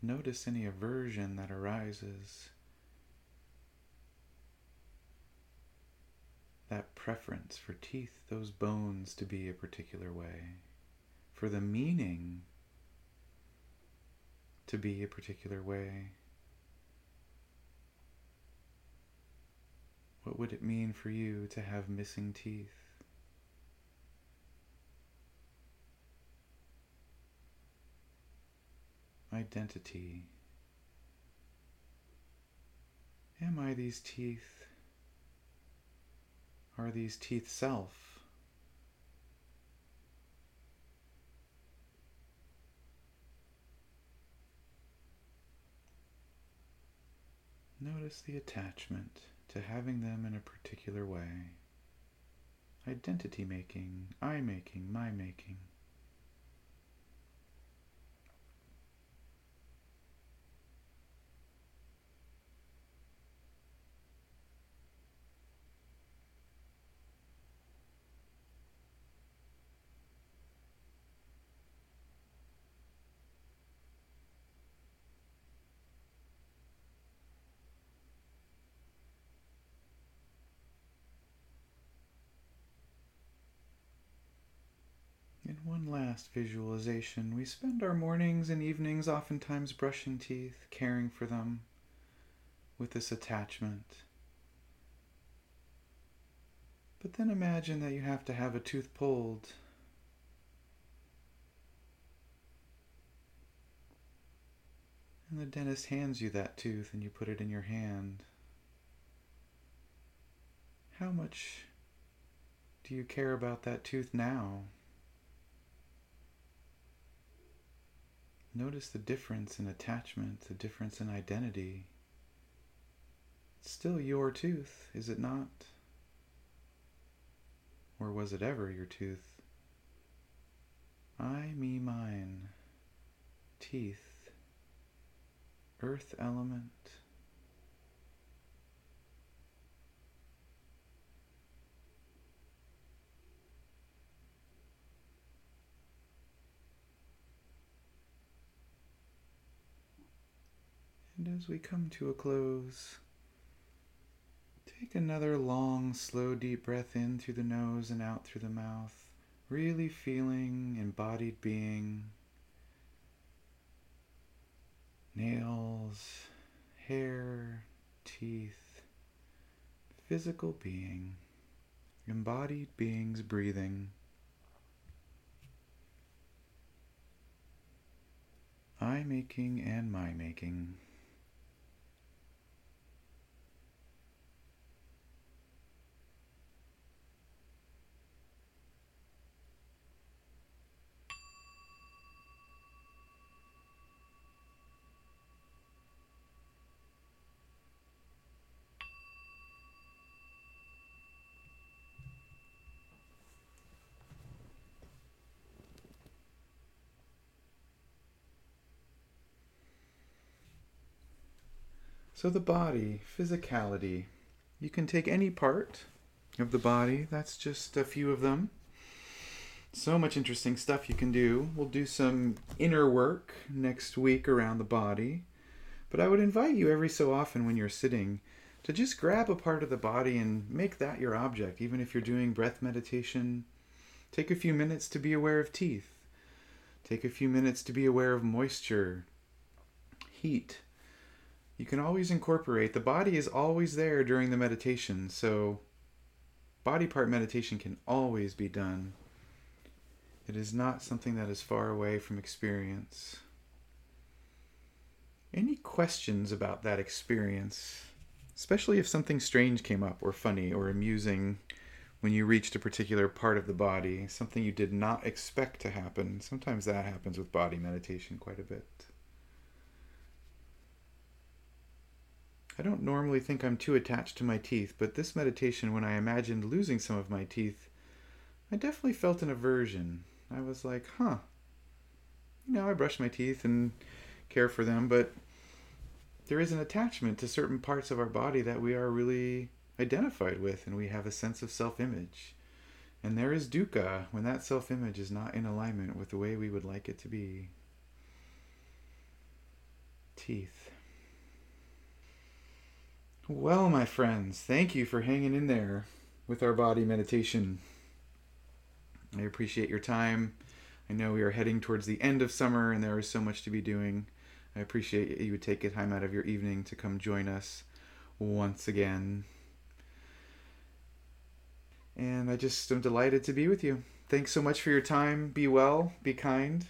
notice 0.01 0.49
any 0.49 0.65
aversion 0.65 1.37
that 1.37 1.49
arises. 1.49 2.49
That 6.67 6.93
preference 6.93 7.57
for 7.57 7.71
teeth, 7.71 8.19
those 8.27 8.51
bones 8.51 9.13
to 9.13 9.23
be 9.23 9.47
a 9.47 9.53
particular 9.53 10.11
way, 10.11 10.57
for 11.31 11.47
the 11.47 11.61
meaning 11.61 12.41
to 14.65 14.77
be 14.77 15.03
a 15.03 15.07
particular 15.07 15.63
way. 15.63 16.09
What 20.27 20.39
would 20.39 20.51
it 20.51 20.61
mean 20.61 20.91
for 20.91 21.09
you 21.09 21.47
to 21.51 21.61
have 21.61 21.87
missing 21.87 22.33
teeth? 22.33 22.67
Identity. 29.33 30.25
Am 33.41 33.57
I 33.57 33.73
these 33.73 34.01
teeth? 34.01 34.65
Are 36.77 36.91
these 36.91 37.15
teeth 37.15 37.49
self? 37.49 38.19
Notice 47.79 48.21
the 48.25 48.35
attachment 48.35 49.21
to 49.49 49.61
having 49.61 50.01
them 50.01 50.25
in 50.25 50.35
a 50.35 50.39
particular 50.39 51.05
way. 51.05 51.51
Identity 52.87 53.45
making, 53.45 54.13
I 54.21 54.41
making, 54.41 54.91
my 54.91 55.11
making. 55.11 55.57
Last 85.87 86.33
visualization. 86.33 87.35
We 87.35 87.45
spend 87.45 87.81
our 87.81 87.93
mornings 87.93 88.49
and 88.49 88.61
evenings 88.61 89.07
oftentimes 89.07 89.73
brushing 89.73 90.17
teeth, 90.17 90.65
caring 90.69 91.09
for 91.09 91.25
them 91.25 91.61
with 92.77 92.91
this 92.91 93.11
attachment. 93.11 93.97
But 97.01 97.13
then 97.13 97.29
imagine 97.29 97.79
that 97.79 97.93
you 97.93 98.01
have 98.01 98.25
to 98.25 98.33
have 98.33 98.55
a 98.55 98.59
tooth 98.59 98.93
pulled. 98.93 99.53
And 105.29 105.39
the 105.39 105.45
dentist 105.45 105.87
hands 105.87 106.21
you 106.21 106.29
that 106.31 106.57
tooth 106.57 106.91
and 106.93 107.03
you 107.03 107.09
put 107.09 107.27
it 107.27 107.41
in 107.41 107.49
your 107.49 107.61
hand. 107.61 108.23
How 110.99 111.11
much 111.11 111.65
do 112.83 112.95
you 112.95 113.03
care 113.03 113.33
about 113.33 113.63
that 113.63 113.83
tooth 113.83 114.13
now? 114.13 114.63
Notice 118.57 118.89
the 118.89 118.97
difference 118.97 119.59
in 119.59 119.67
attachment, 119.67 120.41
the 120.41 120.55
difference 120.55 120.99
in 120.99 121.11
identity. 121.11 121.85
It's 123.61 123.69
still 123.69 124.01
your 124.01 124.31
tooth, 124.31 124.87
is 124.95 125.09
it 125.09 125.19
not? 125.19 125.65
Or 127.99 128.11
was 128.11 128.33
it 128.33 128.41
ever 128.41 128.71
your 128.71 128.87
tooth? 128.87 129.41
I, 131.19 131.51
me, 131.55 131.77
mine. 131.77 132.49
Teeth. 133.59 134.31
Earth 135.83 136.15
element. 136.17 136.71
As 151.37 151.47
we 151.47 151.59
come 151.59 151.87
to 151.91 152.09
a 152.09 152.13
close, 152.13 152.97
take 154.65 154.95
another 154.95 155.37
long, 155.37 155.93
slow, 155.93 156.33
deep 156.33 156.65
breath 156.65 156.95
in 156.95 157.19
through 157.19 157.35
the 157.35 157.43
nose 157.43 157.91
and 157.91 158.01
out 158.01 158.25
through 158.25 158.41
the 158.41 158.49
mouth, 158.49 159.05
really 159.49 159.87
feeling 159.87 160.77
embodied 160.79 161.39
being, 161.41 162.05
nails, 165.15 166.27
hair, 166.87 167.65
teeth, 168.03 168.81
physical 170.07 170.57
being, 170.63 171.17
embodied 172.07 172.67
beings 172.77 173.21
breathing. 173.21 173.89
I 178.81 179.03
making 179.03 179.61
and 179.61 179.91
my 179.91 180.13
making. 180.13 180.75
So, 212.17 212.31
the 212.31 212.39
body, 212.39 213.01
physicality. 213.15 214.05
You 214.59 214.71
can 214.71 214.87
take 214.87 215.07
any 215.07 215.29
part 215.29 215.83
of 216.39 216.49
the 216.49 216.57
body, 216.57 217.07
that's 217.11 217.37
just 217.37 217.77
a 217.77 217.83
few 217.83 218.11
of 218.11 218.21
them. 218.21 218.49
So 219.71 219.99
much 219.99 220.17
interesting 220.17 220.57
stuff 220.57 220.89
you 220.89 220.95
can 220.95 221.11
do. 221.11 221.51
We'll 221.55 221.67
do 221.67 221.85
some 221.85 222.37
inner 222.57 222.89
work 222.89 223.35
next 223.53 223.99
week 223.99 224.27
around 224.27 224.57
the 224.57 224.63
body. 224.63 225.25
But 225.91 225.99
I 225.99 226.07
would 226.07 226.19
invite 226.19 226.55
you 226.55 226.71
every 226.71 226.89
so 226.89 227.13
often 227.13 227.45
when 227.45 227.55
you're 227.55 227.69
sitting 227.69 228.21
to 228.63 228.73
just 228.73 228.99
grab 228.99 229.29
a 229.29 229.35
part 229.35 229.61
of 229.61 229.69
the 229.69 229.77
body 229.77 230.17
and 230.17 230.49
make 230.49 230.79
that 230.79 230.99
your 230.99 231.15
object, 231.15 231.61
even 231.61 231.79
if 231.79 231.93
you're 231.93 232.01
doing 232.01 232.33
breath 232.33 232.63
meditation. 232.63 233.45
Take 234.11 234.31
a 234.31 234.35
few 234.35 234.55
minutes 234.55 234.87
to 234.87 234.97
be 234.97 235.13
aware 235.13 235.39
of 235.39 235.53
teeth. 235.53 235.93
Take 236.83 237.03
a 237.03 237.09
few 237.09 237.29
minutes 237.29 237.61
to 237.61 237.71
be 237.71 237.85
aware 237.85 238.13
of 238.13 238.23
moisture, 238.23 239.05
heat, 240.09 240.61
you 241.57 241.65
can 241.65 241.79
always 241.79 242.11
incorporate. 242.11 242.73
The 242.73 242.79
body 242.79 243.17
is 243.17 243.27
always 243.27 243.75
there 243.75 244.03
during 244.03 244.29
the 244.29 244.37
meditation, 244.37 245.09
so 245.09 245.59
body 246.63 246.85
part 246.85 247.09
meditation 247.09 247.57
can 247.57 247.77
always 247.87 248.33
be 248.33 248.47
done. 248.47 248.93
It 250.27 250.35
is 250.35 250.53
not 250.53 250.83
something 250.83 251.15
that 251.15 251.29
is 251.29 251.41
far 251.41 251.69
away 251.69 251.99
from 251.99 252.19
experience. 252.19 253.17
Any 255.33 255.55
questions 255.55 256.31
about 256.31 256.63
that 256.63 256.79
experience, 256.79 257.85
especially 258.35 258.77
if 258.77 258.87
something 258.87 259.19
strange 259.19 259.63
came 259.63 259.83
up, 259.83 259.97
or 260.01 260.11
funny, 260.11 260.53
or 260.53 260.69
amusing 260.69 261.39
when 262.01 262.13
you 262.13 262.25
reached 262.25 262.55
a 262.55 262.59
particular 262.59 263.07
part 263.07 263.37
of 263.37 263.47
the 263.47 263.53
body, 263.53 264.07
something 264.07 264.43
you 264.43 264.51
did 264.51 264.71
not 264.71 265.05
expect 265.05 265.61
to 265.61 265.71
happen? 265.71 266.21
Sometimes 266.21 266.65
that 266.65 266.85
happens 266.85 267.17
with 267.17 267.31
body 267.31 267.57
meditation 267.57 268.17
quite 268.19 268.39
a 268.39 268.43
bit. 268.43 268.86
I 272.59 272.63
don't 272.63 272.81
normally 272.81 273.19
think 273.19 273.43
I'm 273.43 273.57
too 273.57 273.75
attached 273.75 274.17
to 274.17 274.23
my 274.23 274.37
teeth, 274.37 274.73
but 274.77 274.95
this 274.95 275.15
meditation, 275.15 275.73
when 275.73 275.83
I 275.83 275.97
imagined 275.97 276.45
losing 276.45 276.79
some 276.79 276.97
of 276.97 277.09
my 277.09 277.23
teeth, 277.23 277.69
I 278.51 278.55
definitely 278.55 278.93
felt 278.93 279.21
an 279.21 279.29
aversion. 279.29 280.03
I 280.35 280.41
was 280.41 280.65
like, 280.65 280.85
huh. 280.97 281.17
You 282.47 282.55
know, 282.55 282.69
I 282.69 282.73
brush 282.73 282.99
my 282.99 283.09
teeth 283.09 283.45
and 283.45 283.71
care 284.29 284.49
for 284.49 284.63
them, 284.63 284.87
but 284.87 285.11
there 286.27 286.39
is 286.39 286.51
an 286.51 286.59
attachment 286.59 287.17
to 287.19 287.27
certain 287.27 287.59
parts 287.59 287.91
of 287.91 287.99
our 287.99 288.05
body 288.05 288.41
that 288.41 288.61
we 288.61 288.73
are 288.73 288.89
really 288.89 289.49
identified 289.79 290.39
with, 290.41 290.65
and 290.65 290.75
we 290.75 290.87
have 290.87 291.05
a 291.05 291.11
sense 291.11 291.41
of 291.41 291.51
self 291.51 291.79
image. 291.79 292.35
And 293.03 293.17
there 293.17 293.31
is 293.31 293.47
dukkha 293.47 294.05
when 294.11 294.23
that 294.23 294.43
self 294.43 294.71
image 294.71 294.97
is 294.97 295.11
not 295.11 295.35
in 295.35 295.45
alignment 295.45 295.95
with 295.95 296.09
the 296.09 296.17
way 296.17 296.35
we 296.35 296.49
would 296.49 296.65
like 296.65 296.89
it 296.89 296.97
to 296.99 297.07
be. 297.07 297.49
Teeth. 300.15 300.66
Well, 303.29 303.69
my 303.69 303.83
friends, 303.83 304.39
thank 304.39 304.73
you 304.73 304.85
for 304.85 305.01
hanging 305.01 305.33
in 305.33 305.47
there 305.47 305.85
with 306.29 306.41
our 306.41 306.53
body 306.53 306.85
meditation. 306.85 307.59
I 309.17 309.23
appreciate 309.23 309.67
your 309.67 309.79
time. 309.79 310.33
I 310.89 310.93
know 310.93 311.11
we 311.11 311.21
are 311.23 311.31
heading 311.31 311.59
towards 311.59 311.85
the 311.85 312.01
end 312.01 312.21
of 312.21 312.31
summer 312.31 312.71
and 312.71 312.81
there 312.81 312.97
is 312.97 313.09
so 313.09 313.19
much 313.19 313.43
to 313.43 313.49
be 313.49 313.59
doing. 313.59 314.05
I 314.55 314.61
appreciate 314.61 315.19
you 315.19 315.33
would 315.33 315.41
take 315.41 315.65
a 315.65 315.69
time 315.69 315.91
out 315.91 316.03
of 316.03 316.13
your 316.13 316.23
evening 316.23 316.63
to 316.65 316.77
come 316.77 316.99
join 316.99 317.27
us 317.27 317.63
once 318.17 318.69
again. 318.69 319.25
And 321.97 322.31
I 322.31 322.37
just 322.37 322.71
am 322.71 322.79
delighted 322.79 323.25
to 323.25 323.33
be 323.33 323.49
with 323.49 323.61
you. 323.61 323.83
Thanks 324.07 324.31
so 324.31 324.41
much 324.41 324.61
for 324.61 324.69
your 324.69 324.79
time. 324.79 325.31
Be 325.31 325.49
well, 325.49 325.91
be 326.01 326.13
kind, 326.13 326.65